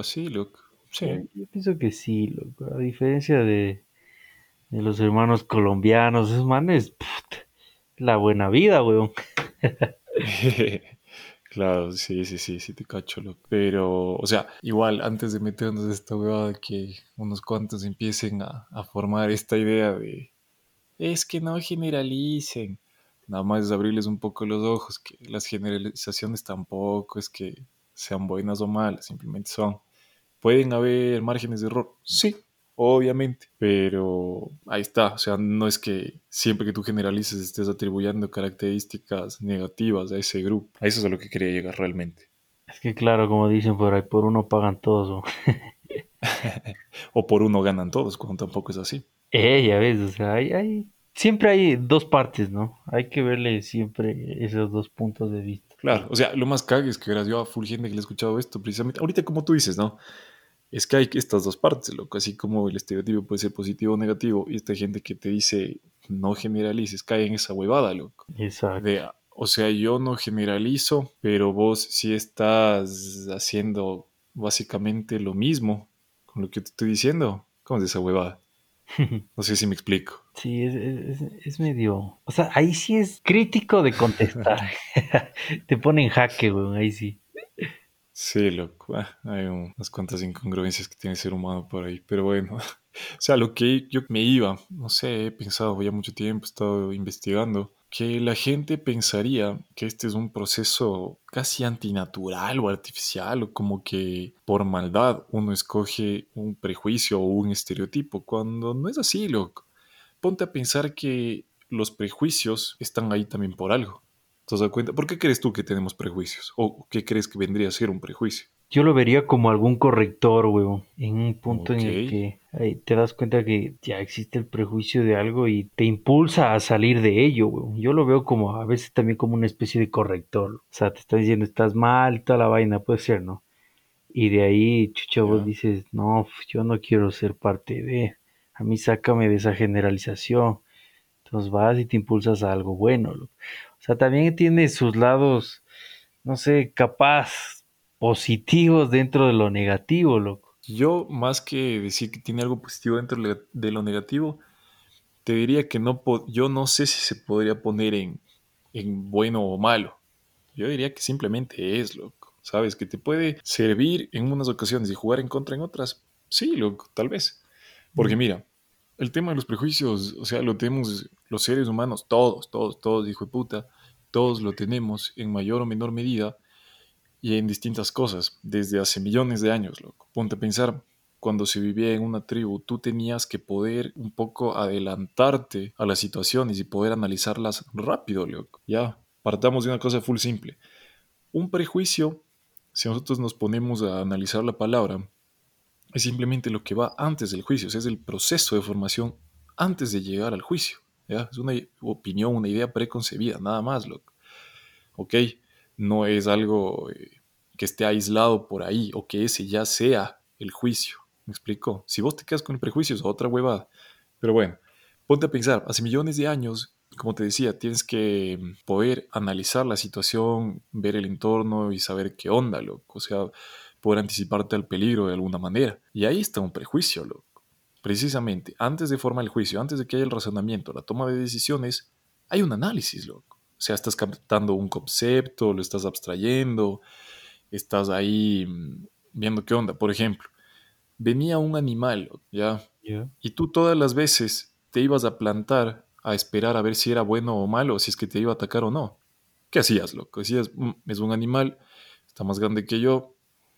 sí. 0.02 0.28
loco. 0.28 0.60
Sí. 0.90 1.06
yo 1.34 1.46
pienso 1.46 1.78
que 1.78 1.90
sí, 1.92 2.28
loco. 2.28 2.74
A 2.74 2.78
diferencia 2.78 3.38
de, 3.38 3.84
de 4.70 4.82
los 4.82 5.00
hermanos 5.00 5.44
colombianos, 5.44 6.30
esos 6.30 6.46
manes, 6.46 6.90
put, 6.90 7.43
la 7.96 8.16
buena 8.16 8.48
vida, 8.48 8.82
weón. 8.82 9.12
Claro, 11.50 11.92
sí, 11.92 12.24
sí, 12.24 12.38
sí, 12.38 12.58
sí 12.58 12.74
te 12.74 12.84
cacho, 12.84 13.20
loco. 13.20 13.40
Pero, 13.48 14.14
o 14.16 14.26
sea, 14.26 14.48
igual, 14.62 15.00
antes 15.02 15.32
de 15.32 15.38
meternos 15.40 15.84
en 15.84 15.92
esta 15.92 16.16
huevada, 16.16 16.52
que 16.54 16.96
unos 17.16 17.40
cuantos 17.40 17.84
empiecen 17.84 18.42
a, 18.42 18.66
a 18.72 18.82
formar 18.84 19.30
esta 19.30 19.56
idea 19.56 19.92
de 19.92 20.32
Es 20.98 21.26
que 21.26 21.40
no 21.40 21.58
generalicen. 21.60 22.78
Nada 23.28 23.44
más 23.44 23.66
es 23.66 23.72
abrirles 23.72 24.06
un 24.06 24.18
poco 24.20 24.46
los 24.46 24.62
ojos, 24.64 24.98
que 24.98 25.18
las 25.28 25.46
generalizaciones 25.46 26.44
tampoco 26.44 27.18
es 27.18 27.28
que 27.30 27.66
sean 27.94 28.26
buenas 28.28 28.60
o 28.60 28.66
malas, 28.68 29.06
simplemente 29.06 29.50
son. 29.50 29.78
¿Pueden 30.40 30.72
haber 30.74 31.22
márgenes 31.22 31.60
de 31.62 31.68
error? 31.68 31.96
Sí, 32.04 32.36
obviamente, 32.76 33.48
pero 33.58 34.50
ahí 34.66 34.80
está. 34.82 35.14
O 35.14 35.18
sea, 35.18 35.36
no 35.36 35.66
es 35.66 35.78
que 35.78 36.20
siempre 36.28 36.66
que 36.66 36.72
tú 36.72 36.82
generalices 36.82 37.40
estés 37.40 37.68
atribuyendo 37.68 38.30
características 38.30 39.40
negativas 39.42 40.12
a 40.12 40.18
ese 40.18 40.42
grupo. 40.42 40.70
A 40.80 40.86
eso 40.86 41.00
es 41.00 41.06
a 41.06 41.08
lo 41.08 41.18
que 41.18 41.28
quería 41.30 41.50
llegar 41.50 41.76
realmente. 41.78 42.28
Es 42.66 42.80
que 42.80 42.94
claro, 42.94 43.28
como 43.28 43.48
dicen 43.48 43.76
por 43.76 43.94
ahí, 43.94 44.02
por 44.02 44.24
uno 44.24 44.48
pagan 44.48 44.80
todos, 44.80 45.08
¿no? 45.08 45.22
O 47.12 47.26
por 47.26 47.42
uno 47.42 47.62
ganan 47.62 47.90
todos, 47.90 48.16
cuando 48.16 48.46
tampoco 48.46 48.72
es 48.72 48.78
así. 48.78 49.04
Eh, 49.30 49.66
ya 49.66 49.78
ves, 49.78 50.00
o 50.00 50.08
sea, 50.08 50.34
hay, 50.34 50.52
hay- 50.52 50.86
siempre 51.14 51.50
hay 51.50 51.76
dos 51.76 52.04
partes, 52.04 52.50
¿no? 52.50 52.78
Hay 52.86 53.08
que 53.08 53.22
verle 53.22 53.62
siempre 53.62 54.44
esos 54.44 54.70
dos 54.70 54.88
puntos 54.88 55.30
de 55.30 55.40
vista. 55.40 55.74
Claro, 55.78 56.06
o 56.10 56.16
sea, 56.16 56.34
lo 56.34 56.46
más 56.46 56.62
cague 56.62 56.88
es 56.88 56.98
que 56.98 57.12
yo 57.26 57.40
a 57.40 57.46
full 57.46 57.66
gente 57.66 57.88
que 57.88 57.90
le 57.90 57.96
he 57.96 58.00
escuchado 58.00 58.38
esto, 58.38 58.62
precisamente, 58.62 59.00
ahorita 59.00 59.22
como 59.22 59.44
tú 59.44 59.52
dices, 59.52 59.76
¿no? 59.76 59.98
Es 60.74 60.86
que 60.86 60.96
hay 60.96 61.10
estas 61.14 61.44
dos 61.44 61.56
partes, 61.56 61.94
loco, 61.94 62.18
así 62.18 62.36
como 62.36 62.68
el 62.68 62.76
estereotipo 62.76 63.22
puede 63.22 63.38
ser 63.38 63.52
positivo 63.52 63.94
o 63.94 63.96
negativo, 63.96 64.46
y 64.48 64.56
esta 64.56 64.74
gente 64.74 65.00
que 65.00 65.14
te 65.14 65.28
dice 65.28 65.78
no 66.08 66.34
generalices, 66.34 67.02
cae 67.02 67.26
en 67.26 67.34
esa 67.34 67.52
huevada, 67.54 67.94
loco. 67.94 68.26
Exacto. 68.36 68.84
De, 68.84 69.02
o 69.30 69.46
sea, 69.46 69.70
yo 69.70 69.98
no 69.98 70.16
generalizo, 70.16 71.12
pero 71.20 71.52
vos 71.52 71.80
sí 71.82 72.12
estás 72.12 73.26
haciendo 73.30 74.08
básicamente 74.34 75.18
lo 75.20 75.32
mismo 75.34 75.88
con 76.26 76.42
lo 76.42 76.50
que 76.50 76.60
te 76.60 76.66
estoy 76.70 76.88
diciendo. 76.88 77.46
¿Cómo 77.62 77.78
es 77.78 77.84
esa 77.90 78.00
huevada? 78.00 78.38
No 79.36 79.42
sé 79.42 79.56
si 79.56 79.66
me 79.66 79.74
explico. 79.74 80.22
Sí, 80.34 80.62
es, 80.62 80.74
es, 80.74 81.20
es- 81.22 81.46
es 81.46 81.60
medio... 81.60 82.18
O 82.24 82.32
sea, 82.32 82.50
ahí 82.54 82.74
sí 82.74 82.96
es 82.96 83.20
crítico 83.24 83.82
de 83.82 83.92
contestar. 83.92 84.60
Te 85.66 85.76
pone 85.78 86.04
en 86.04 86.10
jaque, 86.10 86.52
weón, 86.52 86.76
ahí 86.76 86.90
sí. 86.90 87.18
Sí, 88.16 88.50
loco. 88.50 88.94
ah, 88.96 89.18
hay 89.24 89.46
un- 89.46 89.72
unas 89.76 89.90
cuantas 89.90 90.22
incongruencias 90.22 90.88
que 90.88 90.94
tiene 90.96 91.12
el 91.14 91.18
ser 91.18 91.34
humano 91.34 91.68
por 91.68 91.84
ahí. 91.84 92.00
Pero 92.06 92.22
bueno, 92.24 92.56
o 93.18 93.20
sea, 93.20 93.36
lo 93.36 93.54
que 93.54 93.88
yo 93.90 94.02
me 94.08 94.22
iba, 94.22 94.58
no 94.70 94.88
sé, 94.88 95.26
he 95.26 95.30
pensado 95.32 95.80
ya 95.82 95.90
mucho 95.90 96.14
tiempo, 96.14 96.44
he 96.46 96.48
estado 96.48 96.92
investigando, 96.92 97.72
que 97.90 98.20
la 98.20 98.34
gente 98.36 98.78
pensaría 98.78 99.58
que 99.74 99.86
este 99.86 100.06
es 100.06 100.14
un 100.14 100.32
proceso 100.32 101.18
casi 101.26 101.64
antinatural 101.64 102.58
o 102.60 102.68
artificial, 102.68 103.42
o 103.44 103.52
como 103.52 103.82
que 103.82 104.34
por 104.44 104.64
maldad 104.64 105.24
uno 105.30 105.52
escoge 105.52 106.28
un 106.34 106.54
prejuicio 106.56 107.20
o 107.20 107.24
un 107.24 107.50
estereotipo, 107.50 108.24
cuando 108.24 108.74
no 108.74 108.88
es 108.88 108.98
así, 108.98 109.28
loco. 109.28 109.66
Ponte 110.20 110.44
a 110.44 110.52
pensar 110.52 110.94
que 110.94 111.46
los 111.70 111.90
prejuicios 111.92 112.76
están 112.80 113.12
ahí 113.12 113.26
también 113.26 113.54
por 113.54 113.72
algo. 113.72 114.03
¿Te 114.46 114.56
dado 114.56 114.70
cuenta? 114.70 114.92
¿Por 114.92 115.06
qué 115.06 115.18
crees 115.18 115.40
tú 115.40 115.52
que 115.52 115.62
tenemos 115.62 115.94
prejuicios? 115.94 116.52
¿O 116.56 116.86
qué 116.90 117.04
crees 117.04 117.28
que 117.28 117.38
vendría 117.38 117.68
a 117.68 117.70
ser 117.70 117.88
un 117.88 118.00
prejuicio? 118.00 118.48
Yo 118.70 118.82
lo 118.82 118.92
vería 118.92 119.26
como 119.26 119.50
algún 119.50 119.76
corrector, 119.76 120.46
weón, 120.46 120.84
en 120.96 121.14
un 121.16 121.34
punto 121.34 121.74
en 121.74 121.80
el 121.80 122.10
que 122.10 122.40
te 122.84 122.94
das 122.96 123.14
cuenta 123.14 123.44
que 123.44 123.74
ya 123.82 124.00
existe 124.00 124.38
el 124.38 124.46
prejuicio 124.46 125.04
de 125.04 125.16
algo 125.16 125.48
y 125.48 125.64
te 125.76 125.84
impulsa 125.84 126.54
a 126.54 126.60
salir 126.60 127.00
de 127.00 127.24
ello, 127.24 127.46
weón. 127.48 127.76
Yo 127.76 127.92
lo 127.92 128.04
veo 128.04 128.24
como 128.24 128.56
a 128.56 128.64
veces 128.64 128.92
también 128.92 129.16
como 129.16 129.34
una 129.34 129.46
especie 129.46 129.80
de 129.80 129.90
corrector. 129.90 130.56
O 130.56 130.62
sea, 130.70 130.92
te 130.92 131.00
está 131.00 131.16
diciendo 131.16 131.44
estás 131.44 131.74
mal, 131.74 132.24
toda 132.24 132.38
la 132.38 132.48
vaina, 132.48 132.80
puede 132.80 132.98
ser, 132.98 133.22
¿no? 133.22 133.42
Y 134.12 134.28
de 134.28 134.42
ahí, 134.42 134.92
chucha, 134.92 135.22
vos 135.22 135.44
dices, 135.44 135.84
no, 135.92 136.26
yo 136.48 136.64
no 136.64 136.80
quiero 136.80 137.10
ser 137.10 137.34
parte 137.34 137.82
de... 137.82 138.16
A 138.54 138.62
mí 138.62 138.76
sácame 138.76 139.28
de 139.28 139.36
esa 139.36 139.54
generalización. 139.54 140.60
Entonces 141.24 141.50
vas 141.50 141.78
y 141.78 141.84
te 141.86 141.96
impulsas 141.96 142.42
a 142.42 142.52
algo 142.52 142.76
bueno. 142.76 143.12
O 143.84 143.86
sea, 143.86 143.98
también 143.98 144.34
tiene 144.34 144.70
sus 144.70 144.96
lados, 144.96 145.62
no 146.22 146.38
sé, 146.38 146.72
capaz 146.74 147.64
positivos 147.98 148.90
dentro 148.90 149.26
de 149.26 149.34
lo 149.34 149.50
negativo, 149.50 150.18
loco. 150.18 150.56
Yo, 150.62 151.06
más 151.10 151.42
que 151.42 151.80
decir 151.80 152.10
que 152.10 152.18
tiene 152.18 152.40
algo 152.40 152.62
positivo 152.62 152.96
dentro 152.96 153.22
de 153.52 153.70
lo 153.70 153.82
negativo, 153.82 154.38
te 155.22 155.34
diría 155.34 155.68
que 155.68 155.78
no 155.78 156.02
yo 156.28 156.48
no 156.48 156.66
sé 156.66 156.86
si 156.86 156.98
se 156.98 157.14
podría 157.14 157.60
poner 157.60 157.92
en, 157.92 158.20
en 158.72 159.10
bueno 159.10 159.42
o 159.42 159.58
malo. 159.58 159.98
Yo 160.54 160.66
diría 160.66 160.94
que 160.94 161.02
simplemente 161.02 161.78
es, 161.78 161.94
loco. 161.94 162.32
¿Sabes? 162.40 162.76
Que 162.76 162.86
te 162.86 162.96
puede 162.96 163.38
servir 163.42 164.08
en 164.12 164.32
unas 164.32 164.48
ocasiones 164.48 164.90
y 164.90 164.94
jugar 164.94 165.20
en 165.20 165.28
contra 165.28 165.56
en 165.56 165.60
otras. 165.60 166.02
Sí, 166.30 166.56
loco, 166.56 166.90
tal 166.94 167.10
vez. 167.10 167.44
Porque 167.94 168.16
mira, 168.16 168.46
el 168.96 169.12
tema 169.12 169.32
de 169.32 169.36
los 169.36 169.44
prejuicios, 169.44 170.14
o 170.18 170.24
sea, 170.24 170.40
lo 170.40 170.56
tenemos 170.56 171.10
los 171.34 171.42
seres 171.42 171.68
humanos, 171.68 172.06
todos, 172.08 172.50
todos, 172.50 172.80
todos, 172.80 173.08
hijo 173.08 173.26
de 173.26 173.30
puta, 173.30 173.68
todos 174.10 174.40
lo 174.40 174.52
tenemos 174.52 175.12
en 175.16 175.32
mayor 175.32 175.60
o 175.60 175.66
menor 175.66 175.90
medida 175.90 176.38
y 177.20 177.36
en 177.36 177.46
distintas 177.46 177.90
cosas, 177.90 178.38
desde 178.42 178.78
hace 178.78 179.00
millones 179.00 179.40
de 179.40 179.50
años, 179.50 179.80
loco. 179.80 180.08
Ponte 180.12 180.36
a 180.36 180.38
pensar, 180.38 180.84
cuando 181.18 181.46
se 181.46 181.58
vivía 181.58 181.92
en 181.92 182.02
una 182.02 182.24
tribu, 182.26 182.60
tú 182.60 182.78
tenías 182.78 183.26
que 183.26 183.38
poder 183.38 183.92
un 183.96 184.10
poco 184.10 184.56
adelantarte 184.56 185.74
a 185.76 185.86
las 185.86 185.98
situaciones 185.98 186.60
y 186.60 186.64
poder 186.64 186.92
analizarlas 186.92 187.64
rápido, 187.72 188.26
loco. 188.26 188.60
Ya, 188.66 188.98
partamos 189.22 189.64
de 189.64 189.70
una 189.70 189.78
cosa 189.78 190.00
full 190.00 190.18
simple. 190.18 190.58
Un 191.32 191.50
prejuicio, 191.50 192.22
si 192.72 192.88
nosotros 192.88 193.18
nos 193.18 193.34
ponemos 193.34 193.82
a 193.82 194.02
analizar 194.02 194.44
la 194.44 194.56
palabra, 194.56 195.08
es 195.94 196.02
simplemente 196.02 196.50
lo 196.50 196.62
que 196.62 196.74
va 196.74 196.94
antes 196.98 197.30
del 197.30 197.42
juicio, 197.42 197.68
es 197.68 197.86
el 197.86 197.98
proceso 197.98 198.54
de 198.54 198.62
formación 198.62 199.16
antes 199.56 199.92
de 199.92 200.02
llegar 200.02 200.34
al 200.34 200.42
juicio. 200.42 200.83
Es 201.08 201.38
una 201.38 201.52
opinión, 201.80 202.34
una 202.34 202.48
idea 202.48 202.72
preconcebida, 202.72 203.38
nada 203.38 203.62
más, 203.62 203.86
loco. 203.86 204.14
¿ok? 204.96 205.14
No 205.76 206.06
es 206.06 206.26
algo 206.26 206.90
eh, 206.90 207.20
que 207.56 207.64
esté 207.64 207.84
aislado 207.84 208.48
por 208.48 208.62
ahí 208.62 208.90
o 208.94 209.06
que 209.06 209.24
ese 209.24 209.46
ya 209.46 209.66
sea 209.66 210.20
el 210.38 210.50
juicio. 210.50 210.98
¿Me 211.26 211.32
explico? 211.32 211.84
Si 211.86 212.02
vos 212.02 212.16
te 212.16 212.24
quedas 212.24 212.42
con 212.42 212.54
el 212.54 212.60
prejuicio 212.60 212.94
es 212.94 213.04
otra 213.04 213.28
huevada. 213.28 213.68
Pero 214.20 214.32
bueno, 214.32 214.58
ponte 215.06 215.26
a 215.26 215.30
pensar, 215.30 215.64
hace 215.66 215.82
millones 215.82 216.16
de 216.16 216.28
años, 216.28 216.76
como 216.96 217.14
te 217.14 217.24
decía, 217.24 217.58
tienes 217.58 217.82
que 217.82 218.38
mm, 218.40 218.64
poder 218.64 219.08
analizar 219.10 219.66
la 219.66 219.76
situación, 219.76 220.62
ver 220.70 220.96
el 220.96 221.06
entorno 221.06 221.72
y 221.72 221.78
saber 221.78 222.16
qué 222.16 222.30
onda, 222.30 222.60
loco. 222.60 222.98
O 222.98 223.00
sea, 223.00 223.26
poder 223.80 223.98
anticiparte 223.98 224.56
al 224.56 224.66
peligro 224.66 225.08
de 225.08 225.14
alguna 225.14 225.38
manera. 225.38 225.78
Y 225.92 226.04
ahí 226.04 226.20
está 226.20 226.40
un 226.40 226.52
prejuicio, 226.52 227.04
loco. 227.04 227.33
Precisamente, 227.84 228.56
antes 228.58 228.88
de 228.88 228.96
formar 228.96 229.24
el 229.24 229.28
juicio, 229.28 229.60
antes 229.60 229.78
de 229.78 229.86
que 229.86 229.96
haya 229.96 230.06
el 230.06 230.10
razonamiento, 230.10 230.72
la 230.72 230.80
toma 230.80 231.06
de 231.06 231.18
decisiones, 231.18 231.92
hay 232.30 232.40
un 232.40 232.50
análisis, 232.50 233.06
loco. 233.06 233.36
O 233.58 233.60
sea, 233.60 233.74
estás 233.74 233.94
captando 233.94 234.54
un 234.54 234.68
concepto, 234.68 235.52
lo 235.52 235.60
estás 235.60 235.84
abstrayendo, 235.84 236.80
estás 237.50 237.90
ahí 237.90 238.46
mm, 238.46 238.86
viendo 239.12 239.44
qué 239.44 239.52
onda. 239.52 239.74
Por 239.74 239.90
ejemplo, 239.90 240.30
venía 240.96 241.36
un 241.36 241.56
animal, 241.56 242.10
¿ya? 242.32 242.66
Y 243.20 243.32
tú 243.32 243.52
todas 243.52 243.76
las 243.76 243.92
veces 243.92 244.54
te 244.70 244.80
ibas 244.80 245.04
a 245.04 245.18
plantar 245.18 245.84
a 246.02 246.14
esperar 246.14 246.56
a 246.56 246.62
ver 246.62 246.76
si 246.76 246.90
era 246.90 247.02
bueno 247.02 247.36
o 247.36 247.46
malo, 247.46 247.78
si 247.78 247.90
es 247.90 247.98
que 247.98 248.06
te 248.06 248.18
iba 248.18 248.32
a 248.32 248.36
atacar 248.36 248.64
o 248.64 248.70
no. 248.70 248.96
¿Qué 249.50 249.58
hacías, 249.58 249.92
loco? 249.92 250.20
Decías, 250.20 250.50
"Mm, 250.54 250.70
es 250.86 251.00
un 251.00 251.12
animal, 251.12 251.58
está 252.06 252.24
más 252.24 252.38
grande 252.38 252.64
que 252.64 252.80
yo, 252.80 253.14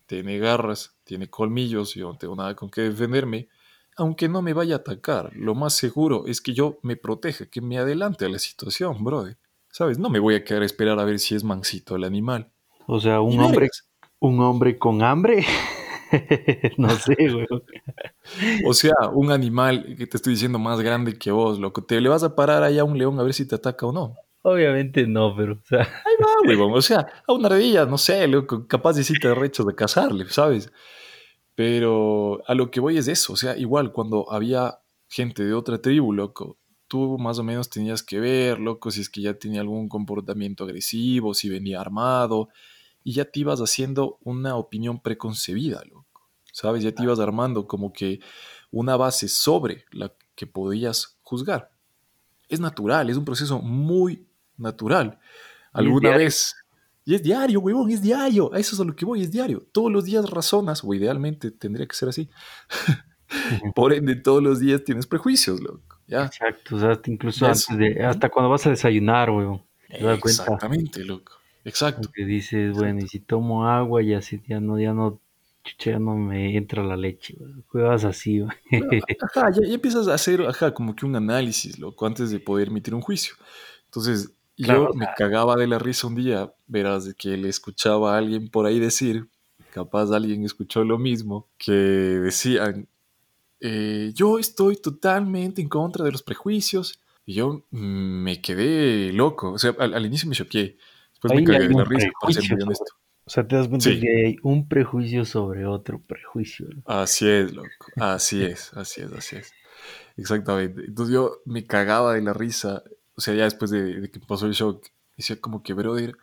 tiene 0.06 0.38
garras, 0.40 0.96
tiene 1.04 1.30
colmillos, 1.30 1.94
yo 1.94 2.08
no 2.08 2.18
tengo 2.18 2.34
nada 2.34 2.56
con 2.56 2.70
qué 2.70 2.80
defenderme. 2.80 3.48
Aunque 3.96 4.28
no 4.28 4.42
me 4.42 4.52
vaya 4.52 4.74
a 4.74 4.78
atacar, 4.78 5.32
lo 5.34 5.54
más 5.54 5.74
seguro 5.74 6.24
es 6.26 6.40
que 6.40 6.52
yo 6.52 6.78
me 6.82 6.96
proteja, 6.96 7.46
que 7.46 7.60
me 7.60 7.78
adelante 7.78 8.26
a 8.26 8.28
la 8.28 8.38
situación, 8.38 9.02
brother. 9.02 9.38
¿Sabes? 9.70 9.98
No 9.98 10.10
me 10.10 10.18
voy 10.18 10.34
a 10.34 10.44
quedar 10.44 10.62
a 10.62 10.66
esperar 10.66 10.98
a 10.98 11.04
ver 11.04 11.18
si 11.18 11.34
es 11.34 11.44
mansito 11.44 11.96
el 11.96 12.04
animal. 12.04 12.50
O 12.86 13.00
sea, 13.00 13.20
un 13.20 13.38
hombre, 13.40 13.68
un 14.20 14.40
hombre 14.40 14.78
con 14.78 15.02
hambre. 15.02 15.44
no 16.78 16.90
sé, 16.90 17.16
güey. 17.18 17.46
O 18.66 18.74
sea, 18.74 18.94
un 19.12 19.30
animal 19.30 19.96
que 19.98 20.06
te 20.06 20.16
estoy 20.16 20.34
diciendo 20.34 20.58
más 20.58 20.80
grande 20.80 21.18
que 21.18 21.30
vos, 21.30 21.58
loco. 21.58 21.84
¿Te 21.84 22.00
le 22.00 22.08
vas 22.08 22.22
a 22.22 22.34
parar 22.34 22.62
allá 22.62 22.82
a 22.82 22.84
un 22.84 22.96
león 22.96 23.18
a 23.18 23.22
ver 23.22 23.34
si 23.34 23.46
te 23.46 23.54
ataca 23.54 23.86
o 23.86 23.92
no? 23.92 24.14
Obviamente 24.42 25.06
no, 25.08 25.34
pero, 25.36 25.54
o 25.54 25.64
sea, 25.64 25.80
Ahí 25.80 26.14
va, 26.22 26.48
huevón. 26.48 26.72
O 26.74 26.82
sea, 26.82 27.06
a 27.26 27.32
una 27.32 27.48
ardilla, 27.48 27.84
no 27.84 27.98
sé, 27.98 28.28
loco, 28.28 28.66
capaz 28.68 28.94
de 28.94 29.02
sí 29.02 29.14
te 29.14 29.34
rechos 29.34 29.66
de 29.66 29.74
cazarle, 29.74 30.26
¿sabes? 30.28 30.72
Pero 31.56 32.42
a 32.46 32.54
lo 32.54 32.70
que 32.70 32.78
voy 32.78 32.98
es 32.98 33.08
eso. 33.08 33.32
O 33.32 33.36
sea, 33.36 33.56
igual 33.56 33.90
cuando 33.90 34.30
había 34.30 34.78
gente 35.08 35.44
de 35.44 35.54
otra 35.54 35.80
tribu, 35.80 36.12
loco, 36.12 36.58
tú 36.86 37.18
más 37.18 37.38
o 37.38 37.42
menos 37.42 37.70
tenías 37.70 38.02
que 38.02 38.20
ver, 38.20 38.60
loco, 38.60 38.90
si 38.90 39.00
es 39.00 39.08
que 39.08 39.22
ya 39.22 39.34
tenía 39.34 39.62
algún 39.62 39.88
comportamiento 39.88 40.64
agresivo, 40.64 41.34
si 41.34 41.48
venía 41.48 41.80
armado, 41.80 42.50
y 43.02 43.12
ya 43.12 43.24
te 43.24 43.40
ibas 43.40 43.60
haciendo 43.60 44.18
una 44.22 44.56
opinión 44.56 45.00
preconcebida, 45.00 45.82
loco. 45.90 46.28
¿Sabes? 46.52 46.82
Ya 46.84 46.92
te 46.92 47.02
ibas 47.02 47.20
armando 47.20 47.66
como 47.66 47.92
que 47.92 48.20
una 48.70 48.96
base 48.96 49.28
sobre 49.28 49.84
la 49.90 50.12
que 50.34 50.46
podías 50.46 51.18
juzgar. 51.22 51.70
Es 52.48 52.60
natural, 52.60 53.08
es 53.10 53.16
un 53.16 53.24
proceso 53.24 53.60
muy 53.60 54.26
natural. 54.56 55.18
Alguna 55.72 56.16
vez, 56.16 56.54
y 57.06 57.14
es 57.14 57.22
diario, 57.22 57.60
huevón, 57.60 57.88
es 57.90 58.02
diario. 58.02 58.52
A 58.52 58.58
eso 58.58 58.74
es 58.74 58.80
a 58.80 58.84
lo 58.84 58.94
que 58.94 59.04
voy, 59.04 59.22
es 59.22 59.30
diario. 59.30 59.64
Todos 59.70 59.92
los 59.92 60.04
días 60.04 60.28
razonas, 60.28 60.82
o 60.84 60.92
idealmente 60.92 61.52
tendría 61.52 61.86
que 61.86 61.94
ser 61.94 62.08
así. 62.08 62.28
Por 63.74 63.92
ende, 63.92 64.16
todos 64.16 64.42
los 64.42 64.58
días 64.58 64.82
tienes 64.84 65.06
prejuicios, 65.06 65.60
loco. 65.60 66.00
¿Ya? 66.08 66.26
Exacto, 66.26 66.76
o 66.76 66.80
sea, 66.80 67.00
incluso 67.06 67.46
antes 67.46 67.70
es- 67.70 67.78
de, 67.78 68.04
hasta 68.04 68.28
cuando 68.28 68.50
vas 68.50 68.66
a 68.66 68.70
desayunar, 68.70 69.30
cuenta 69.30 69.62
Exactamente, 70.14 71.04
loco. 71.04 71.32
Exacto. 71.64 72.10
que 72.12 72.24
dices, 72.24 72.72
bueno, 72.74 73.00
y 73.00 73.08
si 73.08 73.20
tomo 73.20 73.68
agua 73.68 74.02
ya 74.02 74.20
sí, 74.20 74.40
ya 74.46 74.60
no, 74.60 74.78
ya 74.78 74.92
no, 74.92 75.20
chucha, 75.64 75.92
ya 75.92 75.98
no 75.98 76.16
me 76.16 76.56
entra 76.56 76.84
la 76.84 76.96
leche. 76.96 77.36
Juegas 77.68 78.04
así, 78.04 78.40
weón. 78.40 78.52
No, 78.72 78.86
ajá, 79.20 79.50
ya, 79.50 79.66
ya 79.66 79.74
empiezas 79.74 80.06
a 80.08 80.14
hacer, 80.14 80.42
ajá, 80.42 80.74
como 80.74 80.94
que 80.94 81.06
un 81.06 81.14
análisis, 81.16 81.78
loco, 81.78 82.04
antes 82.06 82.30
de 82.30 82.38
poder 82.40 82.68
emitir 82.68 82.94
un 82.94 83.00
juicio. 83.00 83.34
Entonces, 83.86 84.35
yo 84.56 84.90
me 84.94 85.06
cagaba 85.16 85.56
de 85.56 85.66
la 85.66 85.78
risa 85.78 86.06
un 86.06 86.14
día, 86.14 86.52
verás, 86.66 87.04
de 87.04 87.14
que 87.14 87.36
le 87.36 87.48
escuchaba 87.48 88.14
a 88.14 88.18
alguien 88.18 88.48
por 88.48 88.66
ahí 88.66 88.78
decir, 88.78 89.28
capaz 89.72 90.10
alguien 90.12 90.44
escuchó 90.44 90.84
lo 90.84 90.98
mismo, 90.98 91.48
que 91.58 91.72
decían, 91.72 92.88
eh, 93.60 94.12
yo 94.14 94.38
estoy 94.38 94.76
totalmente 94.76 95.60
en 95.62 95.68
contra 95.68 96.04
de 96.04 96.12
los 96.12 96.22
prejuicios. 96.22 97.00
Y 97.24 97.34
yo 97.34 97.64
me 97.70 98.40
quedé 98.40 99.12
loco, 99.12 99.52
o 99.52 99.58
sea, 99.58 99.74
al, 99.78 99.94
al 99.94 100.06
inicio 100.06 100.28
me 100.28 100.36
choqué, 100.36 100.76
después 101.10 101.34
me 101.34 101.44
cagué 101.44 101.68
de 101.68 101.74
la 101.74 101.84
risa, 101.84 102.08
ser 102.30 102.54
muy 102.54 102.62
honesto. 102.62 102.94
O 103.24 103.30
sea, 103.30 103.44
te 103.48 103.56
das 103.56 103.66
cuenta 103.66 103.90
Sí. 103.90 103.98
que 103.98 104.26
hay 104.26 104.36
un 104.44 104.68
prejuicio 104.68 105.24
sobre 105.24 105.66
otro 105.66 106.00
prejuicio. 106.00 106.68
¿no? 106.72 106.82
Así 106.86 107.28
es, 107.28 107.52
loco. 107.52 107.68
Así 107.96 108.44
es, 108.44 108.72
así 108.74 109.00
es, 109.00 109.12
así 109.12 109.36
es. 109.36 109.52
Exactamente. 110.16 110.82
Entonces 110.86 111.12
yo 111.12 111.40
me 111.44 111.66
cagaba 111.66 112.14
de 112.14 112.22
la 112.22 112.32
risa. 112.32 112.84
O 113.16 113.20
sea, 113.20 113.34
ya 113.34 113.44
después 113.44 113.70
de, 113.70 114.00
de 114.00 114.10
que 114.10 114.20
pasó 114.20 114.46
el 114.46 114.52
shock, 114.52 114.86
decía 115.16 115.40
como 115.40 115.62
que, 115.62 115.72
brother, 115.72 116.16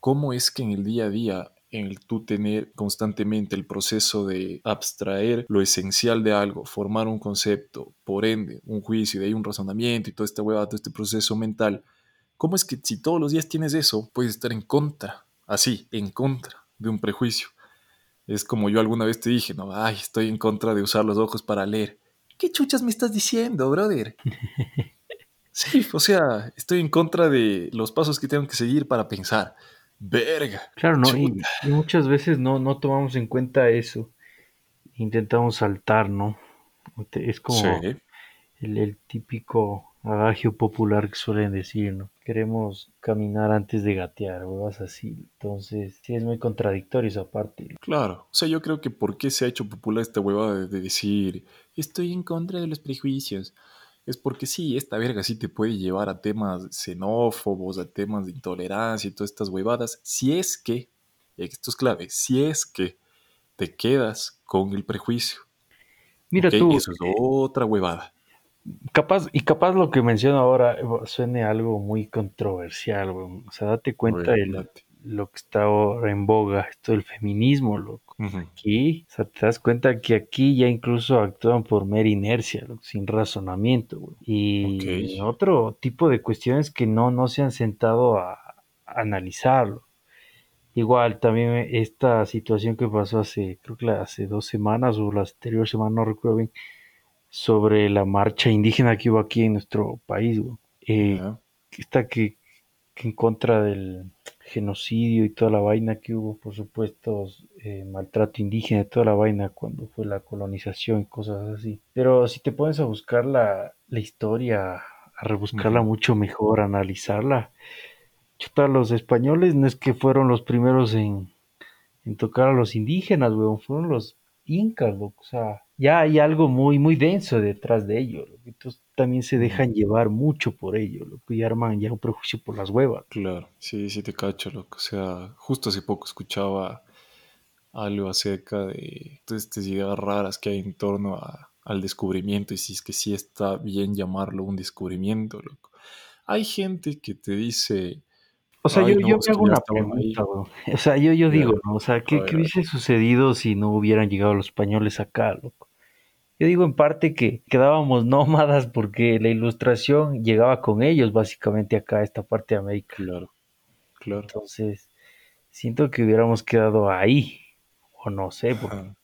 ¿cómo 0.00 0.32
es 0.32 0.50
que 0.50 0.62
en 0.62 0.72
el 0.72 0.84
día 0.84 1.04
a 1.04 1.10
día, 1.10 1.52
en 1.70 1.86
el 1.86 2.00
tú 2.00 2.24
tener 2.24 2.72
constantemente 2.74 3.56
el 3.56 3.66
proceso 3.66 4.26
de 4.26 4.60
abstraer 4.64 5.46
lo 5.48 5.60
esencial 5.60 6.22
de 6.22 6.32
algo, 6.32 6.64
formar 6.64 7.08
un 7.08 7.18
concepto, 7.18 7.94
por 8.04 8.24
ende, 8.24 8.60
un 8.64 8.80
juicio, 8.80 9.20
de 9.20 9.26
ahí 9.26 9.34
un 9.34 9.44
razonamiento 9.44 10.10
y 10.10 10.12
toda 10.12 10.26
esta 10.26 10.42
hueva, 10.42 10.66
todo 10.66 10.76
este 10.76 10.90
proceso 10.90 11.34
mental, 11.36 11.82
¿cómo 12.36 12.54
es 12.56 12.64
que 12.64 12.78
si 12.82 13.00
todos 13.00 13.20
los 13.20 13.32
días 13.32 13.48
tienes 13.48 13.74
eso, 13.74 14.10
puedes 14.12 14.32
estar 14.32 14.52
en 14.52 14.62
contra, 14.62 15.26
así, 15.46 15.88
en 15.90 16.10
contra 16.10 16.64
de 16.78 16.88
un 16.88 17.00
prejuicio? 17.00 17.48
Es 18.26 18.44
como 18.44 18.70
yo 18.70 18.80
alguna 18.80 19.04
vez 19.04 19.20
te 19.20 19.30
dije, 19.30 19.52
no, 19.52 19.74
ay, 19.74 19.96
estoy 19.96 20.28
en 20.28 20.38
contra 20.38 20.74
de 20.74 20.82
usar 20.82 21.04
los 21.04 21.18
ojos 21.18 21.42
para 21.42 21.66
leer. 21.66 21.98
¿Qué 22.38 22.50
chuchas 22.50 22.82
me 22.82 22.90
estás 22.90 23.12
diciendo, 23.12 23.68
brother? 23.70 24.16
Sí, 25.54 25.86
o 25.92 26.00
sea, 26.00 26.52
estoy 26.56 26.80
en 26.80 26.88
contra 26.88 27.28
de 27.28 27.70
los 27.72 27.92
pasos 27.92 28.18
que 28.18 28.26
tengo 28.26 28.44
que 28.48 28.56
seguir 28.56 28.88
para 28.88 29.06
pensar. 29.06 29.54
Verga. 30.00 30.60
Claro, 30.74 30.96
¿no? 30.96 31.08
Y, 31.16 31.40
muchas 31.62 32.08
veces 32.08 32.40
no, 32.40 32.58
no 32.58 32.78
tomamos 32.78 33.14
en 33.14 33.28
cuenta 33.28 33.68
eso. 33.68 34.10
Intentamos 34.96 35.54
saltar, 35.56 36.10
¿no? 36.10 36.36
Es 37.12 37.40
como 37.40 37.60
Sí, 37.60 37.96
el, 38.58 38.78
el 38.78 38.98
típico 39.06 39.94
adagio 40.02 40.56
popular 40.56 41.08
que 41.08 41.14
suelen 41.14 41.52
decir, 41.52 41.92
¿no? 41.92 42.10
Queremos 42.24 42.92
caminar 42.98 43.52
antes 43.52 43.84
de 43.84 43.94
gatear, 43.94 44.42
o 44.42 44.64
vas 44.64 44.80
así. 44.80 45.28
Entonces, 45.34 46.00
sí 46.02 46.16
es 46.16 46.24
muy 46.24 46.38
contradictorio 46.38 47.06
esa 47.06 47.30
parte. 47.30 47.76
claro. 47.80 48.26
O 48.28 48.34
sea, 48.34 48.48
yo 48.48 48.60
creo 48.60 48.80
que 48.80 48.90
por 48.90 49.18
qué 49.18 49.30
se 49.30 49.44
ha 49.44 49.48
hecho 49.48 49.68
popular 49.68 50.02
esta 50.02 50.20
huevada 50.20 50.66
de 50.66 50.80
decir 50.80 51.44
estoy 51.76 52.12
en 52.12 52.24
contra 52.24 52.60
de 52.60 52.66
los 52.66 52.80
prejuicios. 52.80 53.54
Es 54.06 54.16
porque 54.16 54.46
sí, 54.46 54.76
esta 54.76 54.98
verga 54.98 55.22
sí 55.22 55.38
te 55.38 55.48
puede 55.48 55.78
llevar 55.78 56.08
a 56.08 56.20
temas 56.20 56.68
xenófobos, 56.70 57.78
a 57.78 57.90
temas 57.90 58.26
de 58.26 58.32
intolerancia 58.32 59.08
y 59.08 59.12
todas 59.12 59.30
estas 59.30 59.48
huevadas. 59.48 60.00
Si 60.02 60.38
es 60.38 60.58
que, 60.58 60.90
y 61.36 61.44
esto 61.44 61.70
es 61.70 61.76
clave, 61.76 62.08
si 62.10 62.44
es 62.44 62.66
que 62.66 62.98
te 63.56 63.74
quedas 63.76 64.40
con 64.44 64.72
el 64.74 64.84
prejuicio. 64.84 65.40
Mira 66.30 66.48
Ok, 66.48 66.54
tú, 66.58 66.76
eso 66.76 66.92
es 66.92 66.98
otra 67.16 67.64
huevada. 67.64 68.12
capaz, 68.92 69.26
y 69.32 69.40
capaz 69.40 69.72
lo 69.74 69.90
que 69.90 70.02
menciono 70.02 70.38
ahora 70.38 70.74
eh, 70.74 70.84
suene 71.04 71.44
algo 71.44 71.78
muy 71.78 72.06
controversial, 72.08 73.10
weón. 73.10 73.44
O 73.48 73.52
sea, 73.52 73.68
date 73.68 73.94
cuenta 73.94 74.32
date. 74.52 74.83
Lo 75.04 75.30
que 75.30 75.36
está 75.36 75.64
ahora 75.64 76.10
en 76.10 76.26
boga, 76.26 76.62
esto 76.62 76.92
del 76.92 77.04
feminismo, 77.04 77.78
loco. 77.78 78.16
Ujú. 78.18 78.38
Aquí, 78.38 79.06
o 79.08 79.12
sea, 79.12 79.24
te 79.26 79.46
das 79.46 79.58
cuenta 79.58 80.00
que 80.00 80.14
aquí 80.14 80.56
ya 80.56 80.68
incluso 80.68 81.20
actúan 81.20 81.62
por 81.62 81.84
mera 81.84 82.08
inercia, 82.08 82.64
loco, 82.66 82.82
sin 82.82 83.06
razonamiento. 83.06 84.16
Y 84.22 85.20
otro 85.20 85.76
tipo 85.80 86.08
de 86.08 86.22
cuestiones 86.22 86.70
que 86.70 86.86
no, 86.86 87.10
no 87.10 87.28
se 87.28 87.42
han 87.42 87.50
sentado 87.50 88.18
a, 88.18 88.32
a 88.32 89.00
analizarlo. 89.00 89.82
Igual 90.74 91.20
también 91.20 91.68
esta 91.70 92.26
situación 92.26 92.76
que 92.76 92.88
pasó 92.88 93.20
hace, 93.20 93.58
creo 93.62 93.76
que 93.76 93.88
hace 93.90 94.26
dos 94.26 94.46
semanas 94.46 94.98
o 94.98 95.12
la 95.12 95.20
anterior 95.20 95.68
semana, 95.68 95.96
no 95.96 96.04
recuerdo 96.04 96.38
bien, 96.38 96.50
sobre 97.28 97.88
la 97.90 98.04
marcha 98.04 98.50
indígena 98.50 98.96
que 98.96 99.10
hubo 99.10 99.18
aquí 99.18 99.42
en 99.42 99.52
nuestro 99.52 100.00
país, 100.06 100.40
güey. 100.40 100.56
Eh, 100.86 101.20
que 102.08 102.36
en 102.96 103.12
contra 103.12 103.62
del 103.62 104.10
genocidio 104.44 105.24
y 105.24 105.30
toda 105.30 105.50
la 105.50 105.60
vaina 105.60 105.96
que 105.96 106.14
hubo, 106.14 106.36
por 106.36 106.54
supuesto, 106.54 107.26
eh, 107.58 107.84
maltrato 107.84 108.42
indígena 108.42 108.82
y 108.82 108.84
toda 108.84 109.06
la 109.06 109.14
vaina 109.14 109.48
cuando 109.48 109.88
fue 109.88 110.04
la 110.04 110.20
colonización 110.20 111.02
y 111.02 111.06
cosas 111.06 111.48
así. 111.48 111.80
Pero 111.94 112.28
si 112.28 112.40
te 112.40 112.52
pones 112.52 112.78
a 112.78 112.84
buscar 112.84 113.24
la, 113.24 113.72
la 113.88 114.00
historia, 114.00 114.74
a 114.74 115.22
rebuscarla 115.22 115.82
mucho 115.82 116.14
mejor, 116.14 116.60
a 116.60 116.66
analizarla, 116.66 117.50
chuta, 118.38 118.68
los 118.68 118.90
españoles 118.90 119.54
no 119.54 119.66
es 119.66 119.76
que 119.76 119.94
fueron 119.94 120.28
los 120.28 120.42
primeros 120.42 120.94
en, 120.94 121.32
en 122.04 122.16
tocar 122.16 122.48
a 122.48 122.52
los 122.52 122.76
indígenas, 122.76 123.32
weón, 123.32 123.60
fueron 123.60 123.88
los 123.88 124.18
incas, 124.44 124.94
loco, 124.94 125.22
o 125.22 125.24
sea, 125.24 125.62
ya 125.78 126.00
hay 126.00 126.18
algo 126.18 126.48
muy, 126.48 126.78
muy 126.78 126.96
denso 126.96 127.40
detrás 127.40 127.86
de 127.86 127.98
ello, 127.98 128.26
loco, 128.26 128.42
entonces 128.44 128.83
también 128.94 129.22
se 129.22 129.38
dejan 129.38 129.72
llevar 129.74 130.08
mucho 130.10 130.56
por 130.56 130.76
ello, 130.76 131.04
loco, 131.04 131.32
y 131.32 131.42
arman 131.42 131.80
ya 131.80 131.92
un 131.92 131.98
prejuicio 131.98 132.40
por 132.42 132.56
las 132.56 132.70
huevas. 132.70 133.04
Claro, 133.08 133.48
sí, 133.58 133.88
sí 133.90 134.02
te 134.02 134.12
cacho, 134.12 134.50
loco. 134.50 134.76
O 134.76 134.80
sea, 134.80 135.32
justo 135.36 135.68
hace 135.68 135.82
poco 135.82 136.06
escuchaba 136.06 136.82
algo 137.72 138.08
acerca 138.08 138.66
de 138.66 139.20
todas 139.24 139.44
estas 139.44 139.66
ideas 139.66 139.98
raras 139.98 140.38
que 140.38 140.50
hay 140.50 140.58
en 140.60 140.74
torno 140.74 141.16
a- 141.16 141.50
al 141.64 141.80
descubrimiento 141.80 142.54
y 142.54 142.58
si 142.58 142.74
es 142.74 142.82
que 142.82 142.92
sí 142.92 143.14
está 143.14 143.56
bien 143.56 143.94
llamarlo 143.94 144.44
un 144.44 144.56
descubrimiento, 144.56 145.40
loco. 145.42 145.70
Hay 146.26 146.44
gente 146.44 146.98
que 147.00 147.14
te 147.14 147.32
dice, 147.32 148.02
O 148.62 148.68
sea, 148.70 148.82
yo, 148.84 148.94
yo 149.00 149.18
me 149.18 149.32
hago 149.32 149.44
una 149.44 149.60
pregunta. 149.60 150.24
O 150.74 150.78
sea, 150.78 150.96
yo, 150.98 151.12
yo 151.14 151.30
digo, 151.30 151.54
¿no? 151.64 151.74
O 151.76 151.80
sea, 151.80 152.04
¿qué, 152.04 152.16
ver, 152.18 152.26
qué 152.26 152.36
hubiese 152.36 152.64
sucedido 152.64 153.34
si 153.34 153.54
no 153.56 153.70
hubieran 153.72 154.10
llegado 154.10 154.34
los 154.34 154.46
españoles 154.48 155.00
acá, 155.00 155.34
loco? 155.34 155.68
Yo 156.38 156.46
digo 156.46 156.64
en 156.64 156.74
parte 156.74 157.14
que 157.14 157.42
quedábamos 157.48 158.04
nómadas 158.06 158.66
porque 158.66 159.18
la 159.20 159.28
ilustración 159.28 160.24
llegaba 160.24 160.60
con 160.60 160.82
ellos 160.82 161.12
básicamente 161.12 161.76
acá 161.76 161.98
a 161.98 162.02
esta 162.02 162.22
parte 162.22 162.54
de 162.54 162.60
América. 162.60 162.96
Claro, 162.96 163.32
claro. 163.94 164.22
Entonces, 164.22 164.90
siento 165.50 165.90
que 165.90 166.04
hubiéramos 166.04 166.42
quedado 166.42 166.90
ahí, 166.90 167.40
o 168.04 168.10
no 168.10 168.30
sé, 168.30 168.56
porque 168.56 168.76
Ajá. 168.76 168.96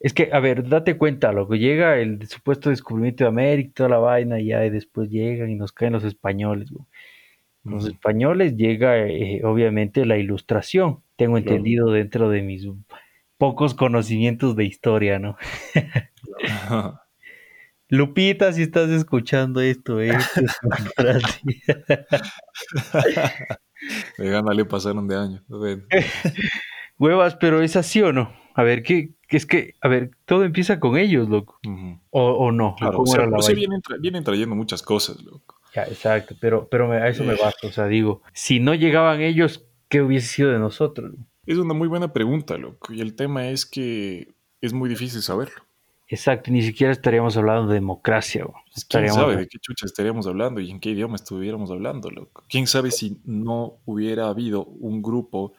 es 0.00 0.14
que, 0.14 0.30
a 0.32 0.40
ver, 0.40 0.68
date 0.68 0.96
cuenta, 0.98 1.32
lo 1.32 1.48
que 1.48 1.58
llega 1.58 1.98
el 1.98 2.26
supuesto 2.28 2.70
descubrimiento 2.70 3.24
de 3.24 3.28
América, 3.28 3.72
toda 3.76 3.88
la 3.90 3.98
vaina, 3.98 4.40
y 4.40 4.48
ya 4.48 4.64
y 4.66 4.70
después 4.70 5.10
llegan 5.10 5.50
y 5.50 5.56
nos 5.56 5.72
caen 5.72 5.94
los 5.94 6.04
españoles, 6.04 6.70
güey. 6.70 6.86
Los 7.64 7.86
españoles 7.86 8.56
llega, 8.56 8.98
eh, 9.06 9.42
obviamente, 9.44 10.06
la 10.06 10.18
ilustración, 10.18 11.02
tengo 11.16 11.36
Claro, 11.40 11.56
entendido 11.58 11.90
dentro 11.90 12.30
de 12.30 12.42
mis 12.42 12.66
pocos 13.38 13.74
conocimientos 13.74 14.56
de 14.56 14.64
historia, 14.64 15.18
¿no? 15.18 15.36
Lupita, 17.88 18.52
si 18.52 18.62
estás 18.62 18.90
escuchando 18.90 19.60
esto, 19.60 20.00
esto 20.00 20.40
es 20.44 20.92
para 20.96 21.18
ti. 21.20 21.62
De 24.18 24.30
gana 24.30 24.52
le 24.52 24.64
pasaron 24.64 25.06
de 25.06 25.16
año. 25.16 25.44
Huevas, 26.98 27.36
pero 27.36 27.60
es 27.62 27.76
así 27.76 28.00
o 28.02 28.12
no? 28.12 28.32
A 28.54 28.62
ver, 28.62 28.82
¿qué, 28.82 29.10
qué 29.28 29.36
es 29.36 29.44
que, 29.46 29.74
a 29.82 29.88
ver, 29.88 30.10
todo 30.24 30.44
empieza 30.44 30.80
con 30.80 30.96
ellos, 30.96 31.28
loco. 31.28 31.60
O, 32.10 32.22
o 32.32 32.52
no, 32.52 32.74
Claro, 32.78 33.00
o 33.02 33.06
sea, 33.06 33.26
vienen, 33.54 33.82
tra- 33.82 34.00
vienen 34.00 34.24
trayendo 34.24 34.56
muchas 34.56 34.82
cosas, 34.82 35.22
loco. 35.22 35.60
Ya, 35.74 35.82
exacto, 35.84 36.34
pero, 36.40 36.68
pero 36.70 36.88
me- 36.88 36.96
a 36.96 37.08
eso 37.08 37.22
me 37.22 37.34
Eh, 37.34 37.38
basta. 37.40 37.66
O 37.66 37.70
sea, 37.70 37.86
digo, 37.86 38.22
si 38.32 38.60
no 38.60 38.74
llegaban 38.74 39.20
ellos, 39.20 39.66
¿qué 39.88 40.00
hubiese 40.00 40.26
sido 40.28 40.50
de 40.50 40.58
nosotros? 40.58 41.14
Es 41.46 41.58
una 41.58 41.74
muy 41.74 41.88
buena 41.88 42.12
pregunta, 42.12 42.56
loco. 42.56 42.92
Y 42.92 43.00
el 43.00 43.14
tema 43.14 43.48
es 43.48 43.66
que 43.66 44.34
es 44.60 44.72
muy 44.72 44.88
difícil 44.88 45.22
saberlo. 45.22 45.66
Exacto, 46.08 46.52
ni 46.52 46.62
siquiera 46.62 46.92
estaríamos 46.92 47.36
hablando 47.36 47.68
de 47.68 47.74
democracia. 47.74 48.44
Pues, 48.44 48.84
¿Quién 48.84 49.04
Estaríamos 49.04 49.16
sabe 49.16 49.36
de 49.36 49.48
qué 49.48 49.58
chucha 49.58 49.86
estaríamos 49.86 50.26
hablando 50.26 50.60
y 50.60 50.70
en 50.70 50.78
qué 50.78 50.90
idioma 50.90 51.16
estuviéramos 51.16 51.70
hablando, 51.70 52.10
loco? 52.10 52.44
¿Quién 52.48 52.66
sabe 52.68 52.92
si 52.92 53.20
no 53.24 53.78
hubiera 53.84 54.28
habido 54.28 54.64
un 54.64 55.02
grupo 55.02 55.54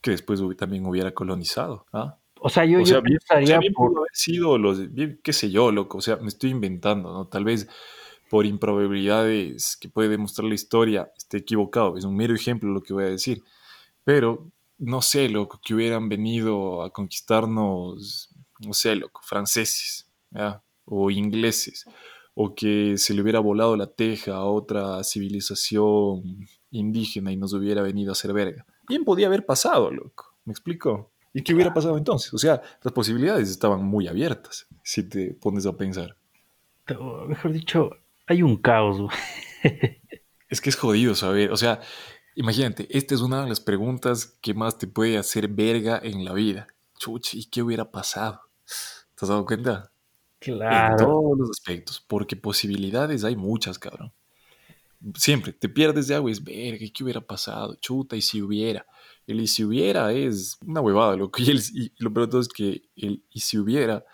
que 0.00 0.10
después 0.10 0.40
también 0.56 0.86
hubiera 0.86 1.12
colonizado? 1.12 1.86
¿ah? 1.92 2.18
O 2.40 2.48
sea, 2.48 2.64
yo, 2.64 2.78
O 2.78 2.80
yo 2.80 2.86
sea, 2.86 3.00
bien, 3.00 3.18
o 3.18 3.46
sea, 3.46 3.58
bien 3.58 3.72
por... 3.72 3.90
pudo 3.90 3.98
haber 4.00 4.10
sido 4.12 4.58
los, 4.58 4.92
bien, 4.92 5.20
qué 5.22 5.32
sé 5.32 5.50
yo, 5.52 5.70
loco. 5.70 5.98
O 5.98 6.00
sea, 6.00 6.16
me 6.16 6.28
estoy 6.28 6.50
inventando, 6.50 7.12
¿no? 7.12 7.28
Tal 7.28 7.44
vez 7.44 7.68
por 8.28 8.44
improbabilidades 8.44 9.76
que 9.76 9.88
puede 9.88 10.08
demostrar 10.08 10.48
la 10.48 10.54
historia 10.54 11.12
esté 11.16 11.36
equivocado. 11.38 11.96
Es 11.96 12.04
un 12.04 12.16
mero 12.16 12.34
ejemplo 12.34 12.70
lo 12.70 12.82
que 12.82 12.92
voy 12.92 13.04
a 13.04 13.08
decir. 13.08 13.44
Pero 14.02 14.50
no 14.78 15.02
sé, 15.02 15.28
loco, 15.28 15.60
que 15.64 15.74
hubieran 15.74 16.08
venido 16.08 16.82
a 16.82 16.90
conquistarnos, 16.90 18.30
no 18.60 18.72
sé, 18.72 18.96
loco, 18.96 19.20
franceses, 19.24 20.10
¿ya? 20.30 20.62
O 20.84 21.10
ingleses, 21.10 21.84
o 22.34 22.54
que 22.54 22.96
se 22.96 23.14
le 23.14 23.22
hubiera 23.22 23.40
volado 23.40 23.76
la 23.76 23.86
teja 23.86 24.34
a 24.34 24.44
otra 24.44 25.02
civilización 25.04 26.46
indígena 26.70 27.30
y 27.32 27.36
nos 27.36 27.52
hubiera 27.52 27.82
venido 27.82 28.10
a 28.10 28.12
hacer 28.12 28.32
verga. 28.32 28.66
Bien 28.88 29.04
podía 29.04 29.26
haber 29.26 29.46
pasado, 29.46 29.90
loco. 29.90 30.36
¿Me 30.44 30.52
explico? 30.52 31.12
¿Y 31.32 31.42
qué 31.42 31.54
hubiera 31.54 31.72
pasado 31.72 31.96
entonces? 31.96 32.32
O 32.34 32.38
sea, 32.38 32.60
las 32.82 32.92
posibilidades 32.92 33.48
estaban 33.48 33.84
muy 33.84 34.08
abiertas, 34.08 34.66
si 34.82 35.08
te 35.08 35.34
pones 35.34 35.66
a 35.66 35.76
pensar. 35.76 36.16
Mejor 37.26 37.52
dicho, 37.52 37.90
hay 38.26 38.42
un 38.42 38.56
caos. 38.56 39.10
Es 40.48 40.60
que 40.60 40.68
es 40.68 40.76
jodido 40.76 41.14
saber, 41.14 41.50
o 41.50 41.56
sea, 41.56 41.80
imagínate, 42.34 42.86
esta 42.96 43.14
es 43.14 43.20
una 43.20 43.42
de 43.42 43.48
las 43.48 43.60
preguntas 43.60 44.38
que 44.40 44.54
más 44.54 44.78
te 44.78 44.86
puede 44.86 45.18
hacer 45.18 45.48
verga 45.48 46.00
en 46.02 46.24
la 46.24 46.32
vida. 46.32 46.66
Chuchi, 46.98 47.40
¿y 47.40 47.44
qué 47.46 47.62
hubiera 47.62 47.90
pasado? 47.90 48.42
¿Te 49.14 49.24
has 49.24 49.28
dado 49.28 49.44
cuenta? 49.44 49.92
En 50.40 50.54
Claro, 50.54 50.96
todos 50.96 51.38
los 51.38 51.50
aspectos, 51.50 52.04
porque 52.06 52.34
posibilidades 52.34 53.24
hay 53.24 53.36
muchas, 53.36 53.78
cabrón. 53.78 54.12
Siempre 55.14 55.52
te 55.52 55.68
pierdes 55.68 56.08
de 56.08 56.14
agua 56.14 56.30
y 56.30 56.32
es 56.32 56.42
verga, 56.42 56.84
¿y 56.84 56.90
qué 56.90 57.04
hubiera 57.04 57.20
pasado? 57.20 57.74
Chuta, 57.76 58.16
y 58.16 58.22
si 58.22 58.40
hubiera. 58.42 58.86
El 59.26 59.40
y 59.40 59.46
si 59.46 59.64
hubiera 59.64 60.12
es 60.12 60.58
una 60.66 60.80
huevada, 60.80 61.16
loco. 61.16 61.38
Y, 61.42 61.50
el, 61.50 61.60
y 61.74 61.92
lo 61.98 62.12
peor 62.12 62.26
de 62.26 62.30
todo 62.30 62.40
es 62.40 62.48
que 62.48 62.82
el 62.96 63.24
y 63.30 63.40
si 63.40 63.58
hubiera 63.58 64.04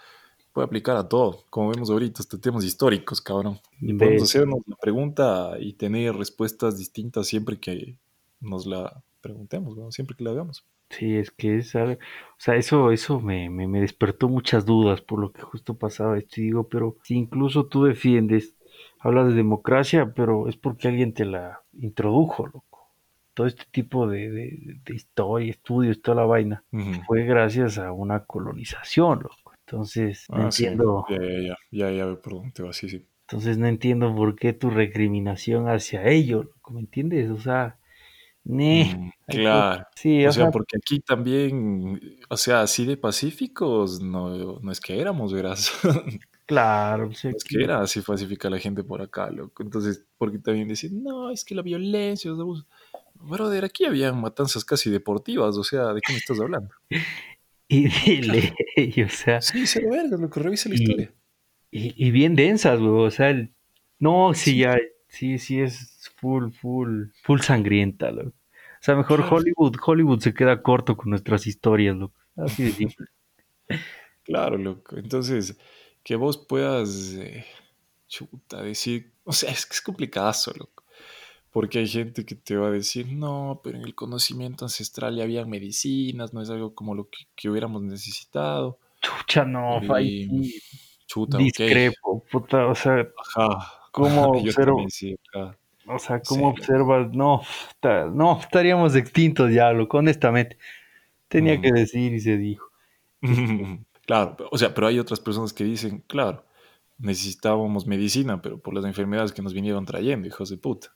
puede 0.52 0.66
aplicar 0.66 0.96
a 0.96 1.08
todo, 1.08 1.44
como 1.50 1.70
vemos 1.70 1.88
ahorita, 1.88 2.20
hasta 2.20 2.40
temas 2.40 2.64
históricos, 2.64 3.20
cabrón. 3.20 3.60
Y 3.80 3.94
podemos 3.94 4.24
hacernos 4.24 4.60
la 4.66 4.76
pregunta 4.76 5.56
y 5.60 5.74
tener 5.74 6.16
respuestas 6.16 6.78
distintas 6.78 7.26
siempre 7.26 7.60
que 7.60 7.96
nos 8.40 8.66
la 8.66 9.02
preguntemos, 9.20 9.76
¿no? 9.76 9.90
siempre 9.92 10.16
que 10.16 10.24
la 10.24 10.30
hagamos. 10.30 10.64
sí, 10.90 11.16
es 11.16 11.30
que 11.30 11.56
es 11.58 11.74
algo- 11.76 11.94
o 11.94 12.40
sea, 12.40 12.56
eso, 12.56 12.90
eso 12.92 13.20
me, 13.20 13.50
me, 13.50 13.68
me 13.68 13.80
despertó 13.80 14.28
muchas 14.28 14.64
dudas 14.66 15.00
por 15.02 15.20
lo 15.20 15.32
que 15.32 15.42
justo 15.42 15.76
pasaba 15.78 16.18
esto 16.18 16.40
y 16.40 16.44
digo, 16.44 16.68
pero 16.68 16.96
si 17.02 17.16
incluso 17.16 17.66
tú 17.66 17.84
defiendes, 17.84 18.54
hablas 18.98 19.28
de 19.28 19.34
democracia, 19.34 20.12
pero 20.14 20.48
es 20.48 20.56
porque 20.56 20.88
alguien 20.88 21.12
te 21.14 21.24
la 21.24 21.62
introdujo, 21.74 22.46
loco. 22.46 22.88
Todo 23.34 23.46
este 23.46 23.64
tipo 23.70 24.08
de, 24.08 24.30
de, 24.30 24.80
de 24.84 24.94
historia, 24.94 25.50
estudios, 25.50 26.02
toda 26.02 26.16
la 26.16 26.26
vaina, 26.26 26.64
fue 27.06 27.24
gracias 27.24 27.78
a 27.78 27.92
una 27.92 28.24
colonización, 28.24 29.20
loco. 29.22 29.52
Entonces, 29.66 30.26
no 30.32 30.42
Ah, 30.42 30.50
sí, 30.50 30.64
entiendo, 30.64 31.06
ya, 31.06 31.16
ya, 31.20 31.40
ya, 31.48 31.56
ya, 31.70 31.90
ya 31.90 32.04
dónde 32.06 32.52
te 32.52 32.62
vas, 32.62 32.76
sí, 32.76 32.88
sí. 32.88 33.06
entonces 33.28 33.58
no 33.58 33.66
entiendo 33.66 34.14
por 34.14 34.34
qué 34.36 34.52
tu 34.52 34.70
recriminación 34.70 35.68
hacia 35.68 36.06
ello, 36.08 36.44
loco, 36.44 36.72
¿me 36.72 36.80
entiendes? 36.80 37.30
O 37.30 37.38
sea, 37.38 37.77
Mm, 38.50 39.10
que- 39.28 39.38
claro. 39.42 39.84
sí, 39.94 40.24
O 40.24 40.30
o 40.30 40.32
sea, 40.32 40.42
sea, 40.44 40.50
porque 40.50 40.78
aquí 40.78 41.00
también, 41.00 42.00
o 42.30 42.36
sea, 42.38 42.62
así 42.62 42.86
de 42.86 42.96
pacíficos, 42.96 44.00
no, 44.00 44.58
no 44.60 44.72
es 44.72 44.80
que 44.80 44.98
éramos, 44.98 45.32
verás. 45.34 45.70
claro, 46.46 47.06
No 47.06 47.12
es 47.12 47.44
que- 47.44 47.58
que 47.58 47.64
era 47.64 47.80
así 47.82 48.00
pacífica 48.00 48.48
la 48.48 48.58
gente 48.58 48.82
por 48.82 49.02
acá, 49.02 49.30
loco. 49.30 49.62
Entonces, 49.62 50.06
porque 50.16 50.38
también 50.38 50.66
decir, 50.66 50.90
no, 50.92 51.30
es 51.30 51.44
que 51.44 51.54
la 51.54 51.60
violencia, 51.62 52.30
los 52.30 52.40
abusos. 52.40 52.66
Brother, 53.20 53.64
aquí 53.66 53.84
había 53.84 54.12
matanzas 54.12 54.64
casi 54.64 54.88
deportivas, 54.90 55.56
o 55.58 55.64
sea, 55.64 55.92
¿de 55.92 56.00
qué 56.00 56.12
me 56.12 56.18
estás 56.18 56.40
hablando? 56.40 56.70
y 57.68 57.88
dile, 57.88 58.54
y, 58.76 59.02
o 59.02 59.08
sea, 59.10 59.42
Sí, 59.42 59.66
cero 59.66 59.88
vergas, 59.90 60.18
loco, 60.20 60.40
revisa 60.40 60.68
la 60.70 60.76
y, 60.76 60.78
historia. 60.78 61.12
y, 61.70 62.06
y 62.06 62.10
bien 62.12 62.34
densas, 62.34 62.80
güey, 62.80 63.06
o 63.06 63.10
sea, 63.10 63.28
el- 63.30 63.52
no, 63.98 64.32
sí, 64.32 64.52
Sí, 64.52 64.58
ya, 64.58 64.78
sí, 65.08 65.38
sí 65.38 65.60
es 65.60 66.10
full, 66.16 66.50
full, 66.52 67.08
full 67.24 67.40
sangrienta, 67.40 68.10
loco. 68.10 68.32
O 68.88 68.90
sea, 68.90 68.96
mejor 68.96 69.20
claro, 69.20 69.36
Hollywood, 69.36 69.76
Hollywood 69.84 70.20
se 70.20 70.32
queda 70.32 70.62
corto 70.62 70.96
con 70.96 71.10
nuestras 71.10 71.46
historias, 71.46 71.94
loco. 71.94 72.18
Así 72.36 72.62
de 72.62 72.72
simple. 72.72 73.06
claro, 74.24 74.56
loco. 74.56 74.96
Entonces, 74.96 75.58
que 76.02 76.16
vos 76.16 76.38
puedas, 76.38 77.12
eh, 77.18 77.44
chuta, 78.06 78.62
decir, 78.62 79.12
o 79.24 79.32
sea, 79.34 79.50
es 79.50 79.66
que 79.66 79.74
es 79.74 79.82
complicado, 79.82 80.32
loco. 80.56 80.84
Porque 81.50 81.80
hay 81.80 81.86
gente 81.86 82.24
que 82.24 82.34
te 82.34 82.56
va 82.56 82.68
a 82.68 82.70
decir, 82.70 83.12
no, 83.12 83.60
pero 83.62 83.76
en 83.76 83.84
el 83.84 83.94
conocimiento 83.94 84.64
ancestral 84.64 85.16
ya 85.16 85.24
había 85.24 85.44
medicinas, 85.44 86.32
no 86.32 86.40
es 86.40 86.48
algo 86.48 86.74
como 86.74 86.94
lo 86.94 87.10
que, 87.10 87.26
que 87.36 87.50
hubiéramos 87.50 87.82
necesitado. 87.82 88.78
Chucha, 89.02 89.44
no, 89.44 89.82
Y, 90.00 90.62
chuta, 91.06 91.36
discrepo, 91.36 92.24
puta, 92.30 92.68
o 92.68 92.74
sea, 92.74 93.06
Ajá. 93.36 93.70
¿cómo 93.92 94.32
también 94.56 94.88
sí, 94.88 95.14
ajá. 95.34 95.58
O 95.88 95.98
sea, 95.98 96.20
¿cómo 96.20 96.48
observas? 96.50 97.10
No, 97.12 97.42
no, 98.12 98.38
estaríamos 98.40 98.94
extintos 98.96 99.52
ya, 99.52 99.72
loco, 99.72 99.98
honestamente. 99.98 100.58
Tenía 101.28 101.58
Mm. 101.58 101.62
que 101.62 101.72
decir 101.72 102.12
y 102.14 102.20
se 102.20 102.36
dijo. 102.36 102.70
Claro, 104.06 104.36
o 104.50 104.56
sea, 104.56 104.72
pero 104.72 104.86
hay 104.86 104.98
otras 104.98 105.20
personas 105.20 105.52
que 105.52 105.64
dicen, 105.64 106.02
claro, 106.06 106.42
necesitábamos 106.96 107.86
medicina, 107.86 108.40
pero 108.40 108.58
por 108.58 108.72
las 108.72 108.86
enfermedades 108.86 109.32
que 109.32 109.42
nos 109.42 109.52
vinieron 109.52 109.84
trayendo, 109.84 110.26
hijos 110.26 110.48
de 110.48 110.56
puta. 110.56 110.88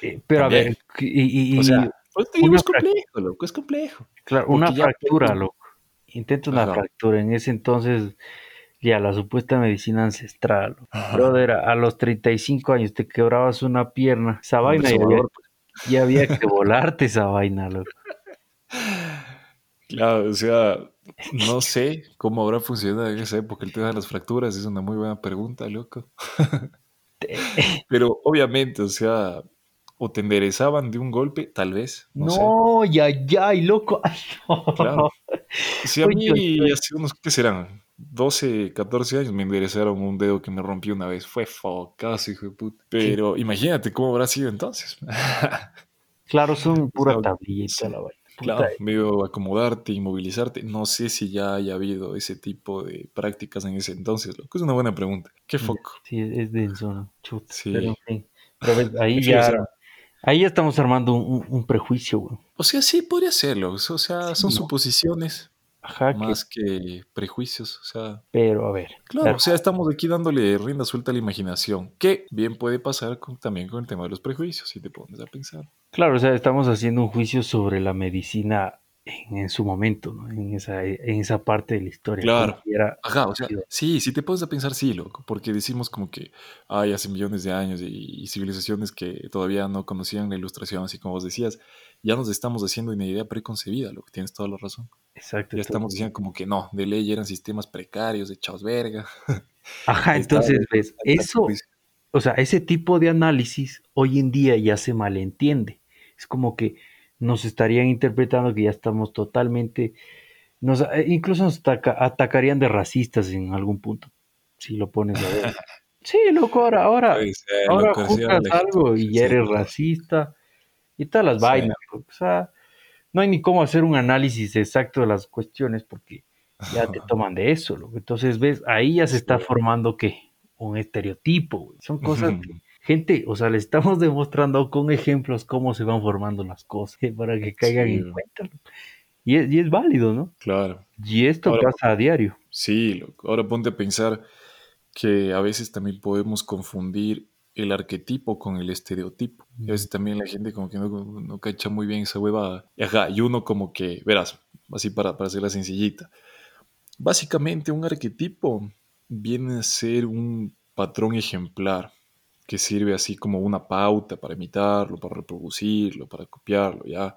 Eh, 0.00 0.20
pero 0.24 0.44
a 0.44 0.48
ver, 0.48 0.78
y, 1.00 1.56
y- 1.56 1.58
O 1.58 1.62
sea, 1.64 1.84
y- 1.86 1.90
pues 2.14 2.28
es 2.32 2.62
complejo, 2.62 3.20
loco, 3.20 3.44
es 3.44 3.52
complejo. 3.52 4.06
claro, 4.22 4.46
una 4.48 4.72
fractura, 4.72 5.34
loco. 5.34 5.56
Intenta 6.06 6.50
una 6.50 6.72
fractura. 6.72 7.20
En 7.20 7.32
ese 7.32 7.50
entonces, 7.50 8.16
ya 8.82 8.98
la 8.98 9.12
supuesta 9.12 9.58
medicina 9.58 10.04
ancestral. 10.04 10.76
Ajá. 10.90 11.16
Brother, 11.16 11.52
a 11.52 11.74
los 11.76 11.96
35 11.96 12.72
años 12.72 12.92
te 12.92 13.06
quebrabas 13.06 13.62
una 13.62 13.90
pierna. 13.90 14.40
Esa 14.42 14.60
vaina 14.60 14.90
ya 14.90 14.96
había, 15.02 15.22
ya 15.88 16.02
había 16.02 16.26
que 16.26 16.46
volarte 16.46 17.04
esa 17.06 17.26
vaina, 17.26 17.70
loco. 17.70 17.90
Claro, 19.88 20.28
o 20.28 20.34
sea, 20.34 20.78
no 21.32 21.60
sé 21.60 22.04
cómo 22.16 22.42
habrá 22.42 22.60
funcionado 22.60 23.08
en 23.10 23.18
esa 23.18 23.36
época 23.36 23.64
el 23.64 23.72
tema 23.72 23.86
de 23.86 23.94
las 23.94 24.06
fracturas, 24.06 24.56
es 24.56 24.64
una 24.66 24.80
muy 24.80 24.96
buena 24.96 25.20
pregunta, 25.20 25.68
loco. 25.68 26.10
Pero 27.88 28.20
obviamente, 28.24 28.82
o 28.82 28.88
sea, 28.88 29.42
o 29.96 30.10
te 30.10 30.22
enderezaban 30.22 30.90
de 30.90 30.98
un 30.98 31.12
golpe, 31.12 31.46
tal 31.46 31.74
vez, 31.74 32.08
no, 32.14 32.82
sé. 32.82 32.90
Ya, 32.90 33.08
ya, 33.10 33.54
y 33.54 33.62
loco. 33.62 34.00
Ay, 34.04 34.18
no. 34.48 34.64
Claro. 34.74 35.10
Si 35.84 36.02
a 36.02 36.08
mí 36.08 36.58
hace 36.72 36.96
unos, 36.96 37.14
¿qué 37.14 37.30
serán? 37.30 37.81
12, 38.10 38.72
14 38.72 39.18
años 39.18 39.32
me 39.32 39.42
enderezaron 39.44 40.00
un 40.02 40.18
dedo 40.18 40.42
que 40.42 40.50
me 40.50 40.60
rompí 40.62 40.90
una 40.90 41.06
vez. 41.06 41.26
Fue 41.26 41.46
focazo, 41.46 42.30
hijo 42.30 42.46
de 42.46 42.52
puta. 42.52 42.84
Pero 42.88 43.36
imagínate 43.36 43.92
cómo 43.92 44.10
habrá 44.10 44.26
sido 44.26 44.48
entonces. 44.48 44.98
Claro, 46.26 46.56
son 46.56 46.90
pura 46.90 47.12
toda 47.14 47.36
la 47.90 47.98
vaina. 48.00 48.12
Claro, 48.38 48.66
medio 48.78 49.22
acomodarte, 49.24 49.92
inmovilizarte. 49.92 50.62
No 50.62 50.86
sé 50.86 51.10
si 51.10 51.30
ya 51.30 51.54
haya 51.56 51.74
habido 51.74 52.16
ese 52.16 52.36
tipo 52.36 52.82
de 52.82 53.10
prácticas 53.12 53.66
en 53.66 53.74
ese 53.76 53.92
entonces, 53.92 54.38
loco. 54.38 54.56
Es 54.56 54.62
una 54.62 54.72
buena 54.72 54.94
pregunta. 54.94 55.30
¿Qué 55.46 55.58
foco? 55.58 55.92
Sí, 56.04 56.18
es 56.20 56.50
denso, 56.50 56.92
¿no? 56.94 57.12
Chuta. 57.22 57.52
Sí. 57.52 57.70
Pero 57.72 57.88
en 57.88 57.96
fin. 58.06 58.26
Pero 58.58 58.76
ves, 58.76 58.90
ahí 58.98 59.22
ya, 59.22 59.52
ahí 60.22 60.40
ya 60.40 60.46
estamos 60.46 60.78
armando 60.78 61.12
un, 61.12 61.40
un- 61.42 61.46
un 61.50 61.66
prejuicio, 61.66 62.20
güey. 62.20 62.38
o 62.56 62.62
sea, 62.64 62.80
sí 62.80 63.02
podría 63.02 63.30
serlo. 63.30 63.72
O 63.74 63.78
sea, 63.78 64.34
son 64.34 64.48
¿no? 64.48 64.56
suposiciones 64.56 65.50
Ajá, 65.82 66.12
más 66.14 66.44
que 66.44 67.02
prejuicios. 67.12 67.78
O 67.80 67.84
sea, 67.84 68.22
pero 68.30 68.66
a 68.66 68.72
ver. 68.72 68.88
Claro, 69.04 69.36
o 69.36 69.38
sea, 69.40 69.54
estamos 69.54 69.88
aquí 69.92 70.06
dándole 70.08 70.56
rienda 70.58 70.84
suelta 70.84 71.10
a 71.10 71.14
la 71.14 71.18
imaginación, 71.18 71.92
que 71.98 72.26
bien 72.30 72.56
puede 72.56 72.78
pasar 72.78 73.18
con- 73.18 73.36
también 73.38 73.68
con 73.68 73.80
el 73.80 73.86
tema 73.88 74.04
de 74.04 74.10
los 74.10 74.20
prejuicios, 74.20 74.68
si 74.68 74.80
te 74.80 74.90
pones 74.90 75.20
a 75.20 75.26
pensar. 75.26 75.64
Claro, 75.90 76.16
o 76.16 76.18
sea, 76.18 76.34
estamos 76.34 76.68
haciendo 76.68 77.02
un 77.02 77.08
juicio 77.08 77.42
sobre 77.42 77.80
la 77.80 77.92
medicina 77.92 78.78
en, 79.04 79.36
en 79.38 79.48
su 79.48 79.64
momento, 79.64 80.14
¿no? 80.14 80.30
En 80.30 80.54
esa, 80.54 80.84
en 80.84 81.20
esa 81.20 81.42
parte 81.42 81.74
de 81.74 81.80
la 81.82 81.88
historia. 81.88 82.22
Claro. 82.22 82.62
era- 82.64 82.96
Ajá, 83.02 83.26
o 83.26 83.34
sea, 83.34 83.48
sí, 83.68 83.98
si 84.00 84.12
te 84.12 84.22
pones 84.22 84.42
a 84.44 84.46
pensar, 84.48 84.74
sí, 84.74 84.94
loco, 84.94 85.24
porque 85.26 85.52
decimos 85.52 85.90
como 85.90 86.08
que 86.08 86.30
hay 86.68 86.92
hace 86.92 87.08
millones 87.08 87.42
de 87.42 87.52
años 87.52 87.80
y, 87.82 88.22
y 88.22 88.26
civilizaciones 88.28 88.92
que 88.92 89.28
todavía 89.32 89.66
no 89.66 89.84
conocían 89.84 90.30
la 90.30 90.36
ilustración, 90.36 90.84
así 90.84 91.00
como 91.00 91.14
vos 91.14 91.24
decías, 91.24 91.58
ya 92.04 92.14
nos 92.14 92.28
estamos 92.28 92.62
haciendo 92.62 92.92
una 92.92 93.04
idea 93.04 93.24
preconcebida, 93.24 93.92
lo 93.92 94.02
que 94.02 94.12
tienes 94.12 94.32
toda 94.32 94.48
la 94.48 94.56
razón. 94.56 94.88
Exacto. 95.14 95.56
Ya 95.56 95.62
estamos 95.62 95.92
diciendo 95.92 96.12
como 96.12 96.32
que 96.32 96.46
no, 96.46 96.68
de 96.72 96.86
ley 96.86 97.12
eran 97.12 97.26
sistemas 97.26 97.66
precarios, 97.66 98.30
echados 98.30 98.62
verga. 98.62 99.06
Ajá, 99.86 100.16
entonces, 100.16 100.66
ves, 100.70 100.94
eso, 101.04 101.42
prejuicio. 101.46 101.66
o 102.10 102.20
sea, 102.20 102.32
ese 102.32 102.60
tipo 102.60 102.98
de 102.98 103.10
análisis 103.10 103.82
hoy 103.94 104.18
en 104.18 104.30
día 104.32 104.56
ya 104.56 104.76
se 104.76 104.94
malentiende. 104.94 105.80
Es 106.18 106.26
como 106.26 106.56
que 106.56 106.76
nos 107.18 107.44
estarían 107.44 107.86
interpretando 107.86 108.54
que 108.54 108.64
ya 108.64 108.70
estamos 108.70 109.12
totalmente, 109.12 109.94
nos, 110.60 110.80
eh, 110.80 111.04
incluso 111.06 111.44
nos 111.44 111.60
ataca- 111.60 111.96
atacarían 111.98 112.58
de 112.58 112.68
racistas 112.68 113.30
en 113.30 113.54
algún 113.54 113.80
punto, 113.80 114.08
si 114.58 114.76
lo 114.76 114.90
pones 114.90 115.22
a 115.22 115.28
ver. 115.28 115.42
Sí, 116.04 116.18
loco, 116.32 116.62
ahora, 116.64 116.82
ahora, 116.82 117.16
ahora 117.68 117.94
gente- 118.08 118.26
algo 118.50 118.96
y 118.96 119.14
ya 119.14 119.26
eres 119.26 119.46
racista 119.46 120.34
y 120.96 121.06
todas 121.06 121.24
las 121.24 121.40
vainas. 121.40 121.76
loco. 121.92 122.04
O 122.08 122.12
sea, 122.12 122.50
no 123.12 123.20
hay 123.20 123.28
ni 123.28 123.40
cómo 123.42 123.62
hacer 123.62 123.84
un 123.84 123.94
análisis 123.96 124.56
exacto 124.56 125.00
de 125.02 125.06
las 125.06 125.26
cuestiones 125.26 125.84
porque 125.84 126.24
ya 126.74 126.86
te 126.90 127.00
toman 127.08 127.34
de 127.34 127.50
eso. 127.52 127.76
loco. 127.76 127.96
Entonces, 127.98 128.38
ves, 128.38 128.62
ahí 128.66 128.94
ya 128.96 129.06
se 129.06 129.16
está 129.16 129.38
formando 129.38 129.96
que 129.96 130.18
un 130.56 130.76
estereotipo. 130.76 131.58
güey. 131.58 131.78
Son 131.80 131.98
cosas 131.98 132.34
que, 132.40 132.60
gente, 132.80 133.24
o 133.26 133.34
sea, 133.36 133.50
le 133.50 133.58
estamos 133.58 133.98
demostrando 134.00 134.70
con 134.70 134.90
ejemplos 134.90 135.44
cómo 135.44 135.74
se 135.74 135.84
van 135.84 136.00
formando 136.02 136.44
las 136.44 136.64
cosas 136.64 136.98
eh, 137.02 137.12
para 137.12 137.38
que 137.40 137.54
caigan 137.54 137.88
Sí. 137.88 137.94
en 137.94 138.12
cuenta. 138.12 138.48
Y 139.24 139.36
es, 139.36 139.52
y 139.52 139.58
es 139.60 139.70
válido, 139.70 140.12
¿no? 140.12 140.32
Claro. 140.38 140.84
Y 141.04 141.26
esto 141.26 141.50
Ahora- 141.50 141.70
pasa 141.70 141.90
a 141.92 141.96
diario. 141.96 142.36
Sí, 142.50 142.94
loco. 142.94 143.28
Ahora 143.28 143.46
ponte 143.46 143.68
a 143.70 143.76
pensar 143.76 144.22
que 144.94 145.32
a 145.32 145.40
veces 145.40 145.70
también 145.72 146.00
podemos 146.00 146.42
confundir 146.42 147.28
el 147.54 147.72
arquetipo 147.72 148.38
con 148.38 148.56
el 148.56 148.70
estereotipo. 148.70 149.46
Y 149.58 149.68
a 149.68 149.72
veces 149.72 149.88
también 149.88 150.18
la 150.18 150.26
gente 150.26 150.52
como 150.52 150.70
que 150.70 150.78
no, 150.78 150.88
no 150.88 151.38
cacha 151.38 151.68
muy 151.68 151.86
bien 151.86 152.02
esa 152.02 152.18
huevada. 152.18 152.70
Y 152.76 152.82
Ajá, 152.82 153.10
y 153.10 153.20
uno 153.20 153.44
como 153.44 153.72
que, 153.72 154.02
verás, 154.04 154.38
así 154.72 154.90
para, 154.90 155.16
para 155.16 155.28
hacerla 155.28 155.50
sencillita. 155.50 156.10
Básicamente 156.98 157.72
un 157.72 157.84
arquetipo 157.84 158.70
viene 159.08 159.58
a 159.58 159.62
ser 159.62 160.06
un 160.06 160.54
patrón 160.74 161.14
ejemplar 161.14 161.92
que 162.46 162.58
sirve 162.58 162.94
así 162.94 163.16
como 163.16 163.38
una 163.38 163.66
pauta 163.66 164.16
para 164.16 164.34
imitarlo, 164.34 164.96
para 164.96 165.16
reproducirlo, 165.16 166.06
para 166.06 166.26
copiarlo, 166.26 166.84
ya. 166.84 167.16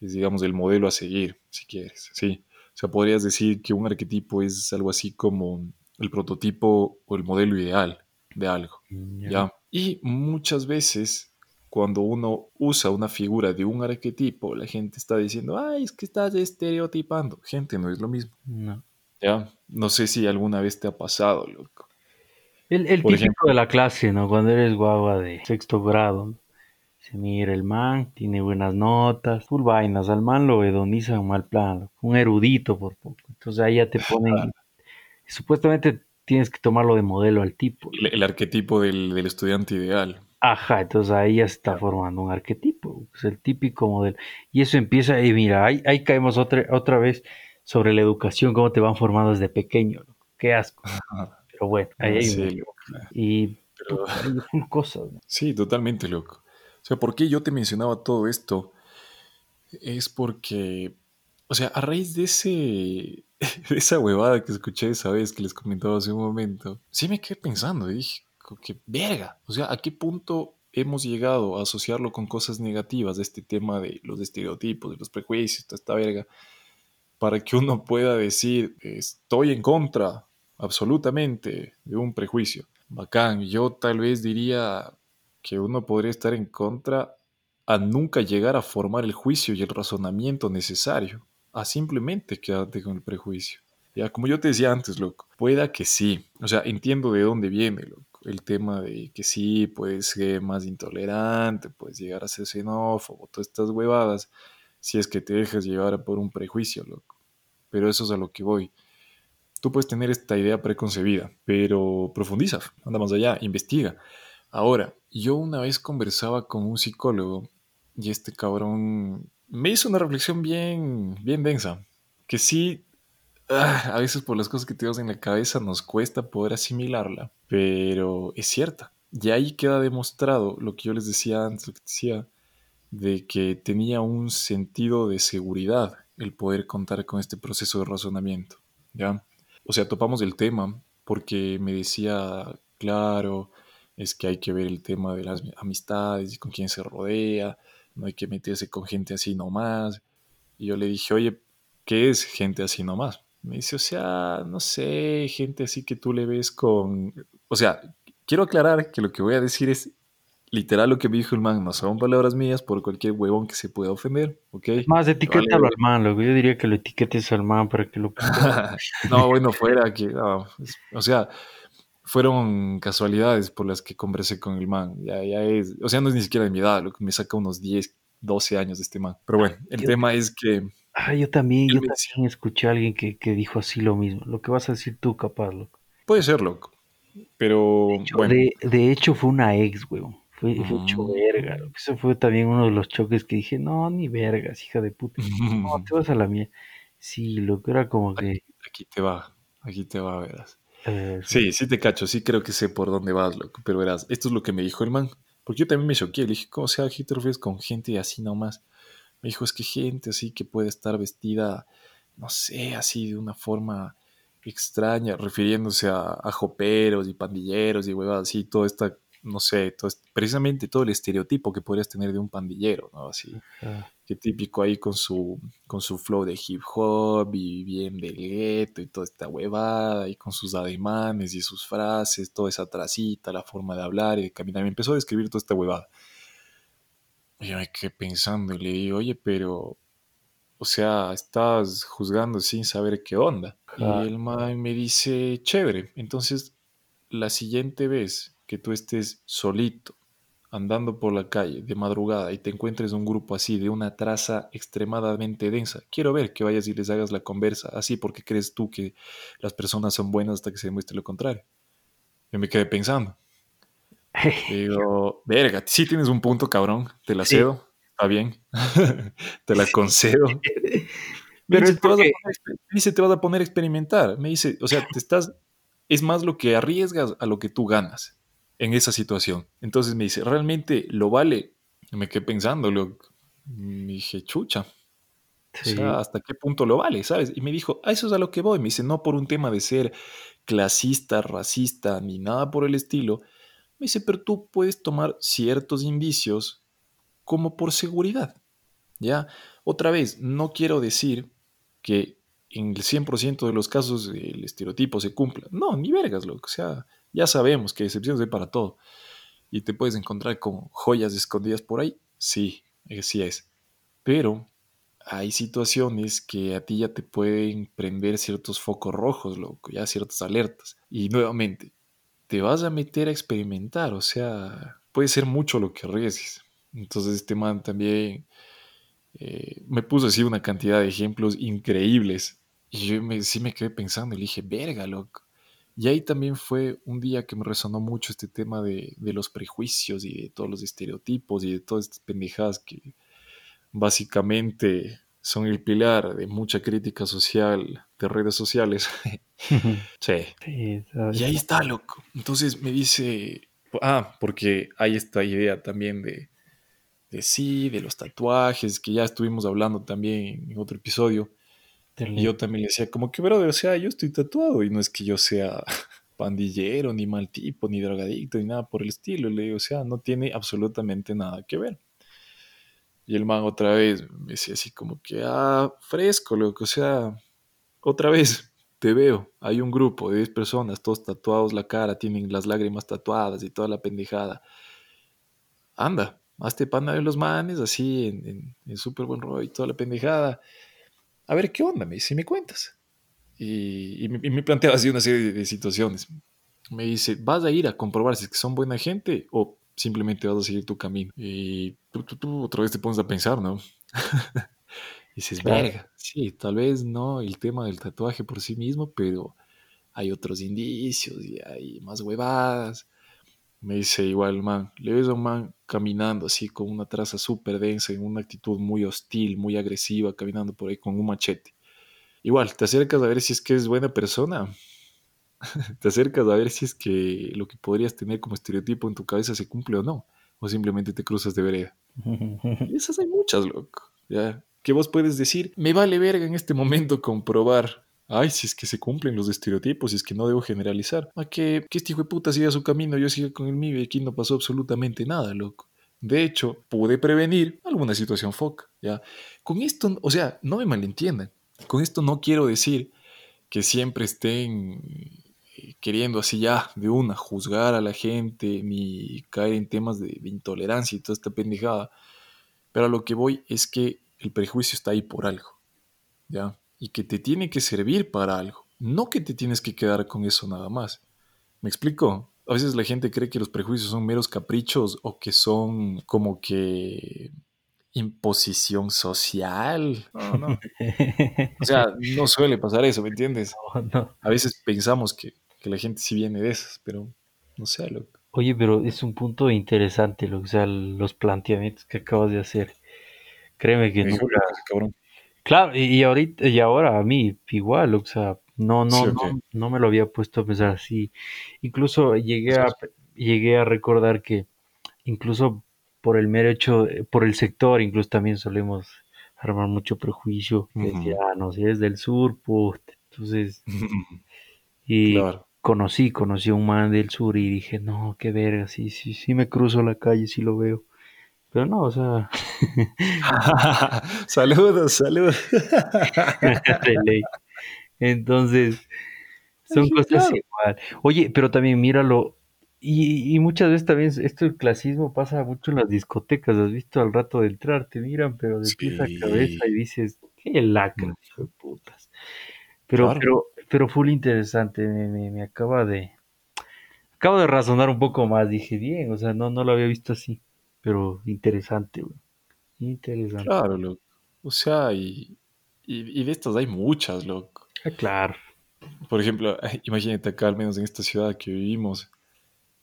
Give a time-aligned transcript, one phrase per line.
[0.00, 2.44] Es digamos el modelo a seguir, si quieres, sí.
[2.68, 5.66] O sea, podrías decir que un arquetipo es algo así como
[5.98, 7.98] el prototipo o el modelo ideal
[8.34, 8.80] de algo.
[8.90, 9.52] ¿ya?
[9.72, 11.32] Y muchas veces
[11.70, 16.04] cuando uno usa una figura de un arquetipo, la gente está diciendo, ay, es que
[16.04, 17.40] estás estereotipando.
[17.42, 18.36] Gente, no es lo mismo.
[18.44, 18.84] No.
[19.22, 19.48] ¿ya?
[19.68, 21.88] No sé si alguna vez te ha pasado, loco.
[22.68, 23.48] El, el típico ejemplo.
[23.48, 24.28] de la clase, ¿no?
[24.28, 26.26] Cuando eres guagua de sexto grado.
[26.26, 26.34] ¿no?
[26.98, 31.80] Se mira el man, tiene buenas notas, full vainas, al man lo hedonizan mal plan,
[31.80, 33.16] loco, un erudito por poco.
[33.30, 34.52] Entonces ahí ya te ponen,
[35.26, 37.90] supuestamente tienes que tomarlo de modelo al tipo.
[37.92, 40.20] El, el arquetipo del, del estudiante ideal.
[40.40, 44.16] Ajá, entonces ahí ya se está formando un arquetipo, es el típico modelo.
[44.50, 47.22] Y eso empieza, y mira, ahí, ahí caemos otra, otra vez
[47.62, 50.04] sobre la educación, cómo te van formando desde pequeño,
[50.38, 50.82] qué asco.
[51.52, 52.60] Pero bueno, ahí hay Sí.
[53.12, 54.06] Y Pero-
[54.50, 55.12] full cosas.
[55.12, 55.20] ¿no?
[55.26, 56.42] Sí, totalmente loco.
[56.44, 58.72] O sea, ¿por qué yo te mencionaba todo esto?
[59.80, 60.96] Es porque,
[61.46, 63.22] o sea, a raíz de ese,
[63.70, 67.36] esa huevada que escuché esa vez que les comentaba hace un momento, sí me quedé
[67.36, 68.22] pensando y dije,
[68.62, 73.22] que verga, o sea, ¿a qué punto hemos llegado a asociarlo con cosas negativas de
[73.22, 76.26] este tema de los estereotipos, de los prejuicios, toda esta verga,
[77.18, 80.26] para que uno pueda decir, estoy en contra
[80.58, 82.66] absolutamente de un prejuicio?
[82.88, 84.92] Bacán, yo tal vez diría
[85.40, 87.16] que uno podría estar en contra
[87.66, 92.96] a nunca llegar a formar el juicio y el razonamiento necesario, a simplemente quedarte con
[92.96, 93.60] el prejuicio.
[93.94, 96.26] Ya, como yo te decía antes, loco, pueda que sí.
[96.40, 98.20] O sea, entiendo de dónde viene, loco.
[98.24, 103.48] El tema de que sí, puedes ser más intolerante, puedes llegar a ser xenófobo, todas
[103.48, 104.30] estas huevadas,
[104.80, 107.16] si es que te dejas llevar por un prejuicio, loco.
[107.68, 108.70] Pero eso es a lo que voy.
[109.60, 113.96] Tú puedes tener esta idea preconcebida, pero profundiza, anda más allá, investiga.
[114.50, 117.48] Ahora, yo una vez conversaba con un psicólogo
[117.96, 121.86] y este cabrón me hizo una reflexión bien, bien densa,
[122.26, 122.86] que sí
[123.50, 127.30] ah, a veces por las cosas que tenemos en la cabeza nos cuesta poder asimilarla,
[127.48, 128.94] pero es cierta.
[129.12, 132.26] Y ahí queda demostrado lo que yo les decía antes, lo que decía,
[132.90, 138.56] de que tenía un sentido de seguridad el poder contar con este proceso de razonamiento,
[138.94, 139.22] ¿ya?
[139.64, 143.50] O sea, topamos el tema porque me decía, claro,
[143.98, 147.58] es que hay que ver el tema de las amistades y con quién se rodea,
[147.94, 150.02] no hay que meterse con gente así nomás.
[150.58, 151.40] Y yo le dije, oye,
[151.84, 153.22] ¿qué es gente así nomás?
[153.42, 157.12] Me dice, o sea, no sé, gente así que tú le ves con...
[157.48, 157.80] O sea,
[158.26, 159.92] quiero aclarar que lo que voy a decir es
[160.52, 163.54] literal lo que me dijo el man, no son palabras mías por cualquier huevón que
[163.54, 164.68] se pueda ofender, ¿ok?
[164.86, 166.20] Más etiquétalo al man, loco.
[166.20, 168.12] Yo diría que lo etiquetes al man para que lo...
[169.10, 170.14] no, bueno, fuera que...
[170.14, 171.28] o sea,
[172.12, 174.94] fueron casualidades por las que conversé con el man.
[175.02, 177.10] Ya, ya es, o sea, no es ni siquiera de mi edad, lo que me
[177.10, 179.16] saca unos 10, 12 años de este man.
[179.24, 183.16] Pero bueno, el tema es que Ah, yo también, yo también escuché a alguien que,
[183.16, 184.20] que, dijo así lo mismo.
[184.26, 185.80] Lo que vas a decir tú, capaz, loco.
[186.04, 186.70] Puede ser, loco.
[187.38, 188.34] Pero, de hecho, bueno.
[188.34, 190.18] De, de hecho fue una ex, weón.
[190.32, 191.12] Fue, fue hecho Mm.
[191.14, 191.56] verga.
[191.56, 191.72] loco.
[191.74, 195.22] Eso fue también uno de los choques que dije, no, ni vergas, hija de puta.
[195.50, 196.50] No, te vas a la mía.
[196.98, 198.28] Sí, lo que era como que...
[198.32, 200.58] Aquí, aquí te va, aquí te va, verás.
[200.86, 203.60] Eh, Sí, sí te cacho, sí creo que sé por dónde vas, loco.
[203.64, 205.10] Pero verás, esto es lo que me dijo el man.
[205.44, 206.22] Porque yo también me choqué.
[206.22, 208.62] Le dije, ¿cómo sea, ¿qué te refieres con gente así nomás?
[209.20, 211.66] Me dijo, es que gente así que puede estar vestida,
[212.16, 213.96] no sé, así de una forma
[214.44, 219.88] extraña, refiriéndose a, a joperos y pandilleros y huevadas así, todo esta, no sé, todo
[220.12, 223.08] precisamente todo el estereotipo que podrías tener de un pandillero, ¿no?
[223.08, 223.32] Así,
[224.12, 228.82] que típico ahí con su, con su flow de hip hop y bien del gueto
[228.82, 233.42] y toda esta huevada y con sus ademanes y sus frases, toda esa tracita, la
[233.42, 234.62] forma de hablar y de caminar.
[234.62, 235.88] Me empezó a describir toda esta huevada.
[237.40, 239.78] Y yo me quedé pensando y le digo, oye, pero,
[240.58, 243.56] o sea, estás juzgando sin saber qué onda.
[243.78, 246.54] Y el man me dice, chévere, entonces
[247.08, 249.96] la siguiente vez que tú estés solito,
[250.52, 254.50] andando por la calle de madrugada y te encuentres un grupo así de una traza
[254.52, 258.70] extremadamente densa, quiero ver que vayas y les hagas la conversa así porque crees tú
[258.70, 258.94] que
[259.40, 261.42] las personas son buenas hasta que se demuestre lo contrario.
[262.30, 263.16] Yo me quedé pensando.
[264.50, 267.36] Digo, verga, sí tienes un punto, cabrón, te la Sí.
[267.36, 268.44] cedo, está bien,
[269.46, 270.26] te la concedo.
[271.48, 272.12] Me Pero dice, te vas a poner,
[272.46, 274.18] me dice, te vas a poner a experimentar.
[274.18, 275.34] Me dice, o sea, te estás,
[275.88, 278.16] es más lo que arriesgas a lo que tú ganas
[278.62, 279.48] en esa situación.
[279.60, 281.56] Entonces me dice, ¿realmente lo vale?
[281.90, 282.96] Y me quedé pensando, lo,
[283.44, 284.60] me dije, chucha,
[285.52, 287.02] o sea, ¿hasta qué punto lo vale?
[287.02, 287.32] ¿Sabes?
[287.34, 288.60] Y me dijo, a eso es a lo que voy.
[288.60, 289.92] Me dice, no por un tema de ser
[290.44, 293.20] clasista, racista, ni nada por el estilo.
[293.80, 296.64] Me dice, pero tú puedes tomar ciertos indicios
[297.24, 298.40] como por seguridad.
[299.00, 299.26] ¿Ya?
[299.64, 301.32] Otra vez, no quiero decir
[301.82, 305.48] que en el 100% de los casos el estereotipo se cumpla.
[305.50, 306.46] No, ni vergas, loco.
[306.46, 308.78] O sea, ya sabemos que excepciones hay para todo.
[309.50, 311.96] Y te puedes encontrar con joyas escondidas por ahí.
[312.18, 312.62] Sí,
[312.98, 313.50] así es.
[314.02, 314.48] Pero
[315.04, 320.22] hay situaciones que a ti ya te pueden prender ciertos focos rojos, loco, ya ciertas
[320.22, 320.76] alertas.
[320.90, 321.72] Y nuevamente,
[322.26, 326.42] te vas a meter a experimentar, o sea, puede ser mucho lo que arriesgues.
[326.72, 328.26] Entonces este man también
[329.14, 332.40] eh, me puso así una cantidad de ejemplos increíbles.
[332.70, 335.22] Y yo me, sí me quedé pensando y dije, verga, loco.
[335.76, 339.30] Y ahí también fue un día que me resonó mucho este tema de, de los
[339.30, 342.94] prejuicios y de todos los estereotipos y de todas estas pendejadas que
[343.72, 348.90] básicamente son el pilar de mucha crítica social de redes sociales.
[350.00, 350.26] sí.
[350.46, 352.02] Y ahí está, loco.
[352.14, 353.48] Entonces me dice,
[353.80, 356.28] ah, porque hay esta idea también de,
[357.10, 361.30] de sí, de los tatuajes, que ya estuvimos hablando también en otro episodio.
[361.98, 364.80] Y yo también le decía, como que, brother, o sea, yo estoy tatuado y no
[364.80, 365.62] es que yo sea
[366.16, 369.28] pandillero, ni mal tipo, ni drogadicto, ni nada por el estilo.
[369.28, 371.78] Le digo, o sea, no tiene absolutamente nada que ver.
[373.06, 377.16] Y el man otra vez me decía así como que, ah, fresco, loco, o sea,
[377.80, 382.32] otra vez te veo, hay un grupo de 10 personas, todos tatuados la cara, tienen
[382.32, 384.42] las lágrimas tatuadas y toda la pendejada.
[385.76, 389.68] Anda, hazte pana de los manes, así, en, en, en súper buen rollo y toda
[389.68, 390.40] la pendejada.
[391.32, 392.76] A ver qué onda, me dice, me cuentas.
[393.38, 396.06] y, me, y, planteaba así una serie de, situaciones.
[396.70, 400.28] Me dice, ¿vas a ir a comprobar si es que son buena gente o simplemente
[400.28, 401.10] vas a seguir tu camino?
[401.16, 403.58] Y tú, tú, tú otra vez te pones a pensar, ¿no?
[403.94, 409.34] y dices, verga, sí, tal vez no el tema del tatuaje por sí mismo, pero
[409.94, 412.86] hay otros indicios y hay más huevadas.
[413.62, 417.60] Me dice igual, man, le ves a un man caminando así con una traza súper
[417.60, 421.54] densa, en una actitud muy hostil, muy agresiva, caminando por ahí con un machete.
[422.24, 424.52] Igual, te acercas a ver si es que es buena persona.
[425.80, 429.06] te acercas a ver si es que lo que podrías tener como estereotipo en tu
[429.06, 430.06] cabeza se cumple o no.
[430.40, 431.76] O simplemente te cruzas de vereda.
[432.68, 433.92] Y esas hay muchas, loco.
[434.08, 434.44] ¿ya?
[434.62, 435.52] ¿Qué vos puedes decir?
[435.56, 437.81] Me vale verga en este momento comprobar
[438.12, 441.10] ay, si es que se cumplen los estereotipos, si es que no debo generalizar.
[441.16, 443.78] A que, que este hijo de puta siga su camino, yo siga con el mío
[443.78, 445.68] y aquí no pasó absolutamente nada, loco.
[446.00, 449.00] De hecho, pude prevenir alguna situación foca, ¿ya?
[449.42, 451.30] Con esto, o sea, no me malentiendan.
[451.66, 452.92] Con esto no quiero decir
[453.48, 454.82] que siempre estén
[455.56, 460.18] eh, queriendo así ya de una juzgar a la gente ni caer en temas de,
[460.20, 461.90] de intolerancia y toda esta pendejada.
[462.72, 465.48] Pero a lo que voy es que el prejuicio está ahí por algo,
[466.28, 466.58] ¿ya?
[466.82, 470.24] Y que te tiene que servir para algo, no que te tienes que quedar con
[470.24, 471.00] eso nada más.
[471.60, 472.32] ¿Me explico?
[472.48, 476.40] A veces la gente cree que los prejuicios son meros caprichos o que son como
[476.40, 477.30] que
[477.92, 480.08] imposición social.
[480.12, 480.60] No, no.
[481.60, 483.54] O sea, no suele pasar eso, ¿me entiendes?
[484.20, 487.06] A veces pensamos que, la gente sí viene de esas, pero
[487.58, 488.18] no sé, loco.
[488.32, 492.72] Oye, pero es un punto interesante, lo, o sea, los planteamientos que acabas de hacer.
[493.56, 494.40] Créeme que nunca,
[495.42, 499.80] Claro, y, ahorita, y ahora a mí igual, o sea, no, no, no, no me
[499.80, 501.10] lo había puesto a pensar así.
[501.62, 502.68] Incluso llegué a,
[503.14, 504.46] llegué a recordar que
[505.04, 505.64] incluso
[506.00, 508.88] por el mero hecho, por el sector, incluso también solemos
[509.36, 510.68] armar mucho prejuicio.
[510.74, 513.64] decía, ah, no, si eres del sur, pues, entonces,
[514.86, 515.16] y
[515.60, 519.34] conocí, conocí a un man del sur y dije, no, qué verga, sí, sí, sí
[519.34, 520.84] me cruzo la calle, sí lo veo.
[521.52, 522.30] Pero no, o sea.
[524.26, 525.36] saludos, saludos.
[527.98, 528.88] Entonces,
[529.64, 530.78] son cosas igual.
[531.02, 532.38] Oye, pero también míralo.
[532.80, 536.56] Y, y, muchas veces también esto el clasismo pasa mucho en las discotecas.
[536.56, 540.18] Has visto al rato de entrar, te miran, pero de pies a cabeza y dices,
[540.36, 542.10] qué lacra, hijo de putas.
[542.88, 546.12] Pero, pero, pero full interesante, me, me, acaba de.
[547.14, 550.14] Acabo de razonar un poco más, dije, bien, o sea, no, no lo había visto
[550.14, 550.42] así.
[550.82, 552.16] Pero interesante, güey.
[552.80, 553.46] Interesante.
[553.46, 554.02] Claro, loco.
[554.42, 555.36] O sea, y,
[555.86, 557.68] y, de estas hay muchas, loco.
[557.84, 558.34] Ah, claro.
[559.08, 562.10] Por ejemplo, imagínate acá, al menos en esta ciudad que vivimos,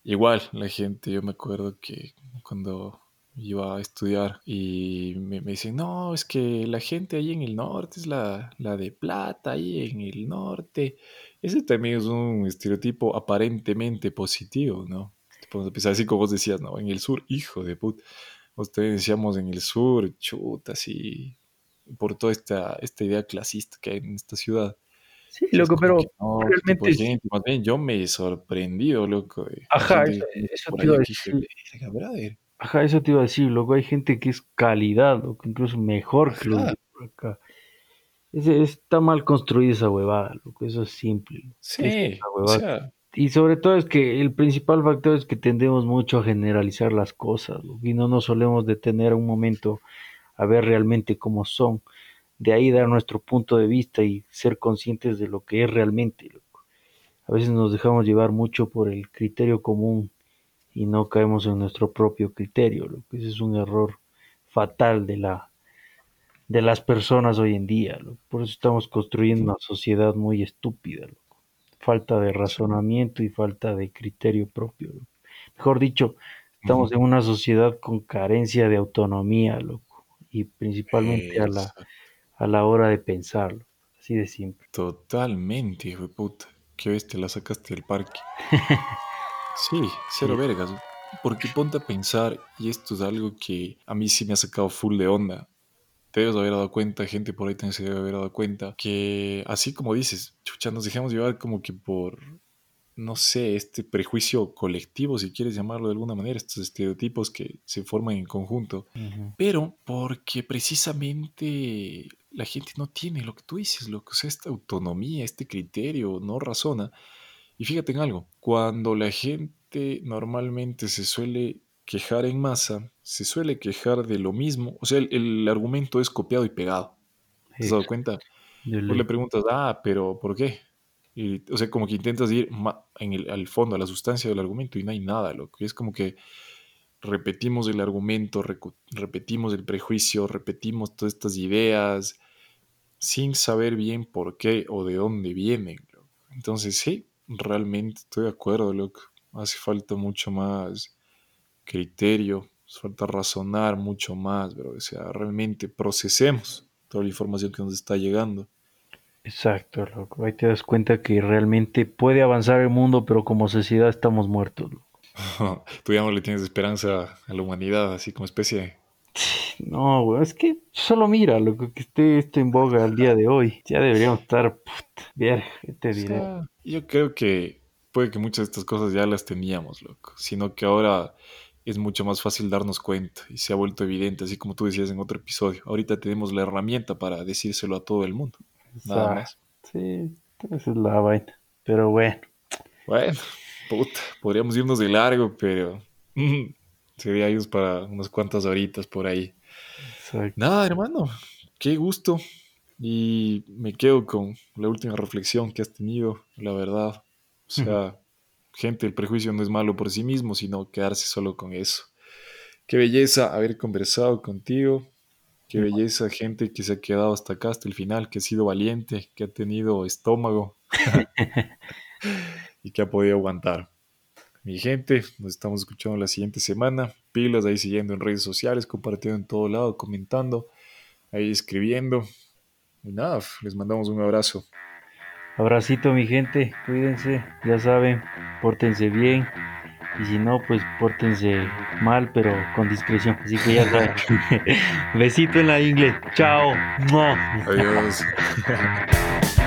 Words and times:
igual 0.03 0.41
la 0.53 0.69
gente, 0.69 1.11
yo 1.11 1.21
me 1.21 1.31
acuerdo 1.31 1.77
que 1.81 2.13
cuando 2.43 3.01
iba 3.35 3.77
a 3.77 3.81
estudiar 3.81 4.41
y 4.45 5.15
me, 5.17 5.41
dicen, 5.41 5.75
no, 5.75 6.13
es 6.13 6.25
que 6.25 6.65
la 6.67 6.79
gente 6.79 7.17
ahí 7.17 7.33
en 7.33 7.41
el 7.41 7.55
norte 7.55 7.99
es 7.99 8.07
la, 8.07 8.51
la 8.57 8.77
de 8.77 8.91
plata, 8.91 9.51
ahí 9.51 9.89
en 9.89 10.01
el 10.01 10.27
norte. 10.27 10.97
Ese 11.41 11.61
también 11.63 11.97
es 11.97 12.05
un 12.05 12.47
estereotipo 12.47 13.15
aparentemente 13.15 14.11
positivo, 14.11 14.85
¿no? 14.87 15.13
Podemos 15.49 15.67
empezar 15.69 15.91
así 15.91 16.05
como 16.05 16.19
vos 16.19 16.31
decías, 16.31 16.61
¿no? 16.61 16.77
En 16.79 16.87
el 16.89 16.99
sur, 16.99 17.23
hijo 17.27 17.63
de 17.63 17.75
puta. 17.75 18.03
Ustedes 18.55 18.93
decíamos 18.93 19.37
en 19.37 19.47
el 19.47 19.61
sur, 19.61 20.17
chuta, 20.17 20.73
así, 20.73 21.37
por 21.97 22.17
toda 22.17 22.33
esta, 22.33 22.77
esta 22.81 23.03
idea 23.03 23.23
clasista 23.23 23.77
que 23.81 23.91
hay 23.91 23.97
en 23.97 24.15
esta 24.15 24.35
ciudad. 24.35 24.75
Sí, 25.29 25.47
loco, 25.51 25.75
pero 25.77 25.99
realmente... 26.19 27.19
más 27.31 27.43
bien 27.43 27.63
yo 27.63 27.77
me 27.77 28.01
he 28.01 28.07
sorprendido, 28.07 29.07
loco. 29.07 29.47
Ajá, 29.69 30.03
eso, 30.03 30.25
te 30.75 30.85
iba 30.85 30.95
a 30.95 30.99
decir. 30.99 32.37
Ajá, 32.57 32.83
eso 32.83 33.01
te 33.01 33.11
iba 33.11 33.21
a 33.21 33.23
decir, 33.23 33.49
loco, 33.49 33.73
hay 33.73 33.83
gente 33.83 34.19
que 34.19 34.29
es 34.29 34.41
calidad, 34.55 35.23
loco, 35.23 35.47
incluso 35.47 35.77
mejor 35.77 36.37
que 36.37 36.49
los 36.49 36.65
de 36.65 36.75
acá. 37.05 37.39
está 38.33 38.99
mal 38.99 39.23
construida 39.23 39.71
esa 39.71 39.89
huevada, 39.89 40.33
loco, 40.43 40.65
eso 40.65 40.83
es 40.83 40.91
simple. 40.91 41.53
Sí, 41.59 42.19
o 42.35 42.47
sea, 42.47 42.91
y 43.13 43.29
sobre 43.29 43.57
todo 43.57 43.75
es 43.75 43.85
que 43.85 44.21
el 44.21 44.33
principal 44.33 44.83
factor 44.83 45.17
es 45.17 45.25
que 45.25 45.35
tendemos 45.35 45.85
mucho 45.85 46.19
a 46.19 46.23
generalizar 46.23 46.93
las 46.93 47.11
cosas 47.13 47.61
y 47.81 47.93
no 47.93 48.07
nos 48.07 48.25
solemos 48.25 48.65
detener 48.65 49.13
un 49.15 49.25
momento 49.25 49.81
a 50.35 50.45
ver 50.45 50.65
realmente 50.65 51.17
cómo 51.17 51.43
son. 51.43 51.81
De 52.37 52.53
ahí 52.53 52.71
dar 52.71 52.87
nuestro 52.87 53.19
punto 53.19 53.57
de 53.57 53.67
vista 53.67 54.03
y 54.03 54.23
ser 54.29 54.59
conscientes 54.59 55.17
de 55.19 55.27
lo 55.27 55.41
que 55.41 55.63
es 55.63 55.69
realmente. 55.69 56.29
A 57.27 57.33
veces 57.33 57.49
nos 57.49 57.71
dejamos 57.71 58.05
llevar 58.05 58.31
mucho 58.31 58.69
por 58.69 58.89
el 58.89 59.09
criterio 59.09 59.61
común 59.61 60.11
y 60.73 60.85
no 60.85 61.09
caemos 61.09 61.47
en 61.47 61.59
nuestro 61.59 61.91
propio 61.91 62.33
criterio. 62.33 62.87
Lo 62.87 63.01
que 63.09 63.17
ese 63.17 63.29
es 63.29 63.41
un 63.41 63.55
error 63.55 63.95
fatal 64.47 65.05
de 65.07 65.17
la 65.17 65.49
de 66.47 66.61
las 66.61 66.81
personas 66.81 67.37
hoy 67.39 67.55
en 67.55 67.67
día. 67.67 67.99
Por 68.29 68.43
eso 68.43 68.51
estamos 68.51 68.87
construyendo 68.87 69.43
una 69.43 69.55
sociedad 69.59 70.15
muy 70.15 70.41
estúpida 70.41 71.07
falta 71.79 72.19
de 72.19 72.31
razonamiento 72.31 73.23
y 73.23 73.29
falta 73.29 73.75
de 73.75 73.91
criterio 73.91 74.47
propio. 74.47 74.91
Mejor 75.57 75.79
dicho, 75.79 76.15
estamos 76.61 76.91
en 76.91 76.99
una 76.99 77.21
sociedad 77.21 77.79
con 77.79 78.01
carencia 78.01 78.69
de 78.69 78.77
autonomía, 78.77 79.59
loco, 79.59 80.05
y 80.29 80.43
principalmente 80.43 81.39
a 81.39 81.47
la, 81.47 81.73
a 82.37 82.47
la 82.47 82.65
hora 82.65 82.89
de 82.89 82.97
pensarlo, 82.97 83.65
así 83.99 84.15
de 84.15 84.27
simple. 84.27 84.67
Totalmente, 84.71 85.89
hijo 85.89 86.03
de 86.03 86.09
puta. 86.09 86.45
Qué 86.75 86.97
te 87.01 87.17
la 87.17 87.27
sacaste 87.27 87.75
del 87.75 87.83
parque. 87.83 88.19
sí, 89.69 89.81
cero 90.11 90.37
vergas. 90.37 90.69
Porque 91.23 91.49
ponte 91.53 91.77
a 91.77 91.81
pensar, 91.81 92.39
y 92.57 92.69
esto 92.69 92.93
es 92.93 93.01
algo 93.01 93.33
que 93.35 93.77
a 93.85 93.95
mí 93.95 94.07
sí 94.07 94.25
me 94.25 94.33
ha 94.33 94.37
sacado 94.37 94.69
full 94.69 94.97
de 94.97 95.07
onda 95.07 95.49
te 96.11 96.21
debes 96.21 96.35
haber 96.35 96.51
dado 96.51 96.71
cuenta, 96.71 97.05
gente 97.05 97.33
por 97.33 97.47
ahí 97.47 97.55
también 97.55 97.73
se 97.73 97.83
debe 97.83 97.99
haber 97.99 98.13
dado 98.13 98.33
cuenta, 98.33 98.75
que 98.77 99.43
así 99.47 99.73
como 99.73 99.93
dices, 99.93 100.37
chucha, 100.43 100.71
nos 100.71 100.85
dejamos 100.85 101.13
llevar 101.13 101.37
como 101.37 101.61
que 101.61 101.73
por, 101.73 102.19
no 102.95 103.15
sé, 103.15 103.55
este 103.55 103.83
prejuicio 103.83 104.53
colectivo, 104.53 105.17
si 105.19 105.31
quieres 105.31 105.55
llamarlo 105.55 105.87
de 105.87 105.93
alguna 105.93 106.15
manera, 106.15 106.37
estos 106.37 106.57
estereotipos 106.57 107.29
que 107.29 107.59
se 107.65 107.83
forman 107.83 108.17
en 108.17 108.25
conjunto, 108.25 108.87
pero 109.37 109.77
porque 109.85 110.43
precisamente 110.43 112.07
la 112.31 112.45
gente 112.45 112.73
no 112.77 112.87
tiene 112.87 113.21
lo 113.21 113.35
que 113.35 113.43
tú 113.43 113.57
dices, 113.57 113.87
lo 113.89 114.03
que 114.03 114.15
sea, 114.15 114.27
esta 114.27 114.49
autonomía, 114.49 115.23
este 115.25 115.47
criterio, 115.47 116.19
no 116.19 116.39
razona. 116.39 116.91
Y 117.57 117.65
fíjate 117.65 117.91
en 117.91 117.99
algo, 117.99 118.27
cuando 118.39 118.95
la 118.95 119.11
gente 119.11 120.01
normalmente 120.03 120.87
se 120.87 121.05
suele 121.05 121.61
quejar 121.89 122.27
en 122.27 122.39
masa, 122.39 122.91
se 123.01 123.25
suele 123.25 123.57
quejar 123.57 124.05
de 124.05 124.19
lo 124.19 124.31
mismo. 124.31 124.77
O 124.79 124.85
sea, 124.85 124.99
el, 124.99 125.47
argumento 125.49 125.99
es 125.99 126.11
copiado 126.11 126.45
y 126.45 126.49
pegado. 126.49 126.95
¿Te 127.57 127.63
has 127.63 127.71
dado 127.71 127.83
cuenta? 127.87 128.19
Pues 128.63 128.83
le 128.83 129.05
preguntas, 129.05 129.43
ah, 129.49 129.81
pero 129.83 130.19
¿por 130.19 130.35
qué? 130.35 130.59
Y, 131.15 131.41
o 131.51 131.57
sea, 131.57 131.67
como 131.71 131.87
que 131.87 131.95
intentas 131.95 132.31
ir 132.31 132.47
en 132.99 133.13
el, 133.13 133.27
al 133.31 133.47
fondo, 133.47 133.75
a 133.75 133.79
la 133.79 133.87
sustancia 133.87 134.29
del 134.29 134.37
argumento 134.37 134.77
y 134.77 134.83
no 134.83 134.91
hay 134.91 134.99
nada, 134.99 135.33
loco. 135.33 135.57
Y 135.61 135.65
es 135.65 135.73
como 135.73 135.91
que 135.91 136.15
repetimos 137.01 137.67
el 137.67 137.81
argumento, 137.81 138.43
repetimos 138.91 139.55
el 139.55 139.65
prejuicio, 139.65 140.27
repetimos 140.27 140.95
todas 140.95 141.15
estas 141.15 141.37
ideas 141.37 142.19
sin 142.99 143.33
saber 143.33 143.75
bien 143.75 144.05
por 144.05 144.37
qué 144.37 144.67
o 144.69 144.85
de 144.85 144.93
dónde 144.93 145.33
vienen. 145.33 145.79
Entonces 146.29 146.77
sí, 146.77 147.07
realmente 147.27 148.01
estoy 148.01 148.25
de 148.25 148.29
acuerdo, 148.29 148.73
loco. 148.73 149.01
Hace 149.33 149.57
falta 149.57 149.95
mucho 149.95 150.29
más 150.29 150.98
criterio, 151.69 152.49
falta 152.67 153.05
razonar 153.05 153.77
mucho 153.77 154.15
más, 154.15 154.55
pero 154.55 154.71
o 154.71 154.79
sea, 154.79 155.03
realmente 155.13 155.69
procesemos 155.69 156.67
toda 156.87 157.03
la 157.03 157.09
información 157.09 157.51
que 157.51 157.61
nos 157.61 157.73
está 157.73 157.95
llegando. 157.95 158.47
Exacto, 159.23 159.85
loco. 159.85 160.25
Ahí 160.25 160.33
te 160.33 160.47
das 160.47 160.63
cuenta 160.63 161.01
que 161.01 161.21
realmente 161.21 161.85
puede 161.85 162.23
avanzar 162.23 162.61
el 162.61 162.69
mundo, 162.69 163.05
pero 163.05 163.23
como 163.23 163.47
sociedad 163.47 163.89
estamos 163.89 164.27
muertos. 164.27 164.71
Loco. 164.71 164.85
Tú 165.83 165.93
ya 165.93 166.01
no 166.01 166.11
le 166.11 166.21
tienes 166.21 166.41
esperanza 166.41 167.19
a 167.27 167.33
la 167.33 167.41
humanidad, 167.41 167.93
así 167.93 168.11
como 168.11 168.25
especie. 168.25 168.77
No, 169.59 170.03
güey, 170.05 170.23
es 170.23 170.33
que 170.33 170.57
solo 170.71 171.07
mira 171.07 171.39
lo 171.39 171.57
que 171.57 171.71
esté 171.75 172.17
esto 172.17 172.39
en 172.39 172.49
boga 172.49 172.83
al 172.83 172.95
día 172.95 173.13
de 173.13 173.27
hoy. 173.27 173.61
Ya 173.65 173.79
deberíamos 173.79 174.21
estar, 174.21 174.57
bien, 175.15 175.43
te 175.79 175.93
diré. 175.93 176.21
yo 176.63 176.87
creo 176.87 177.13
que 177.13 177.61
puede 177.91 178.09
que 178.09 178.19
muchas 178.19 178.47
de 178.47 178.51
estas 178.51 178.65
cosas 178.65 178.93
ya 178.93 179.05
las 179.05 179.25
teníamos, 179.25 179.81
loco, 179.81 180.13
sino 180.15 180.55
que 180.55 180.65
ahora 180.65 181.15
es 181.69 181.77
mucho 181.77 182.03
más 182.05 182.21
fácil 182.21 182.49
darnos 182.49 182.79
cuenta 182.79 183.21
y 183.29 183.37
se 183.37 183.53
ha 183.53 183.55
vuelto 183.55 183.83
evidente, 183.83 184.23
así 184.23 184.37
como 184.37 184.55
tú 184.55 184.65
decías 184.65 184.89
en 184.89 184.99
otro 184.99 185.19
episodio. 185.19 185.61
Ahorita 185.65 185.99
tenemos 185.99 186.33
la 186.33 186.43
herramienta 186.43 186.97
para 186.97 187.23
decírselo 187.23 187.75
a 187.75 187.85
todo 187.85 188.03
el 188.03 188.13
mundo. 188.13 188.39
Nada 188.85 189.15
más. 189.15 189.37
Sí, 189.71 190.09
esa 190.49 190.71
es 190.71 190.77
la 190.77 190.99
vaina. 190.99 191.39
Pero 191.63 191.89
bueno. 191.89 192.19
Bueno, 192.87 193.19
puta, 193.69 193.99
podríamos 194.21 194.57
irnos 194.57 194.79
de 194.79 194.89
largo, 194.89 195.35
pero 195.37 195.81
sería 196.97 197.27
ellos 197.27 197.47
para 197.47 197.83
unas 197.83 198.09
cuantas 198.09 198.45
horitas 198.45 198.87
por 198.87 199.05
ahí. 199.05 199.33
Nada, 200.35 200.65
hermano, 200.65 201.09
qué 201.59 201.75
gusto. 201.75 202.17
Y 202.79 203.43
me 203.47 203.73
quedo 203.73 204.05
con 204.05 204.35
la 204.55 204.69
última 204.69 204.95
reflexión 204.95 205.51
que 205.51 205.61
has 205.61 205.73
tenido, 205.73 206.23
la 206.37 206.53
verdad. 206.53 207.03
O 207.47 207.51
sea, 207.51 207.99
gente, 208.53 208.85
el 208.85 208.93
prejuicio 208.93 209.33
no 209.33 209.43
es 209.43 209.49
malo 209.49 209.75
por 209.75 209.89
sí 209.89 210.03
mismo, 210.03 210.35
sino 210.35 210.71
quedarse 210.71 211.07
solo 211.07 211.37
con 211.37 211.53
eso. 211.53 211.83
Qué 212.67 212.77
belleza 212.77 213.33
haber 213.33 213.57
conversado 213.57 214.21
contigo. 214.21 214.87
Qué 215.47 215.59
belleza, 215.59 216.09
gente 216.09 216.53
que 216.53 216.61
se 216.61 216.73
ha 216.73 216.79
quedado 216.79 217.11
hasta 217.11 217.33
acá, 217.33 217.49
hasta 217.49 217.67
el 217.67 217.73
final, 217.73 218.09
que 218.09 218.19
ha 218.19 218.21
sido 218.21 218.45
valiente, 218.45 219.09
que 219.15 219.23
ha 219.23 219.27
tenido 219.27 219.83
estómago 219.83 220.59
y 222.63 222.69
que 222.69 222.83
ha 222.83 222.89
podido 222.91 223.15
aguantar. 223.15 223.71
Mi 224.43 224.59
gente, 224.59 225.03
nos 225.17 225.31
estamos 225.31 225.61
escuchando 225.61 225.97
la 225.97 226.07
siguiente 226.07 226.39
semana. 226.39 226.93
Pilas 227.11 227.45
ahí 227.45 227.57
siguiendo 227.57 227.95
en 227.95 227.99
redes 227.99 228.21
sociales, 228.21 228.67
compartiendo 228.67 229.17
en 229.17 229.25
todo 229.25 229.49
lado, 229.49 229.75
comentando, 229.75 230.47
ahí 231.11 231.31
escribiendo. 231.31 232.07
Y 232.83 232.91
nada, 232.91 233.19
les 233.41 233.55
mandamos 233.55 233.89
un 233.89 233.99
abrazo. 234.01 234.45
Abracito 235.39 235.93
mi 235.93 236.05
gente, 236.05 236.53
cuídense, 236.65 237.23
ya 237.45 237.57
saben, 237.57 238.03
pórtense 238.41 238.89
bien 238.89 239.25
y 239.97 240.03
si 240.03 240.19
no, 240.19 240.39
pues 240.39 240.61
pórtense 240.79 241.47
mal, 241.81 242.11
pero 242.13 242.35
con 242.57 242.67
discreción. 242.67 243.17
Así 243.23 243.37
que 243.37 243.53
ya 243.53 243.65
saben. 243.69 243.91
Besito 244.95 245.39
en 245.39 245.47
la 245.47 245.61
ingle. 245.61 245.95
Chao. 246.13 246.53
Adiós. 247.47 248.05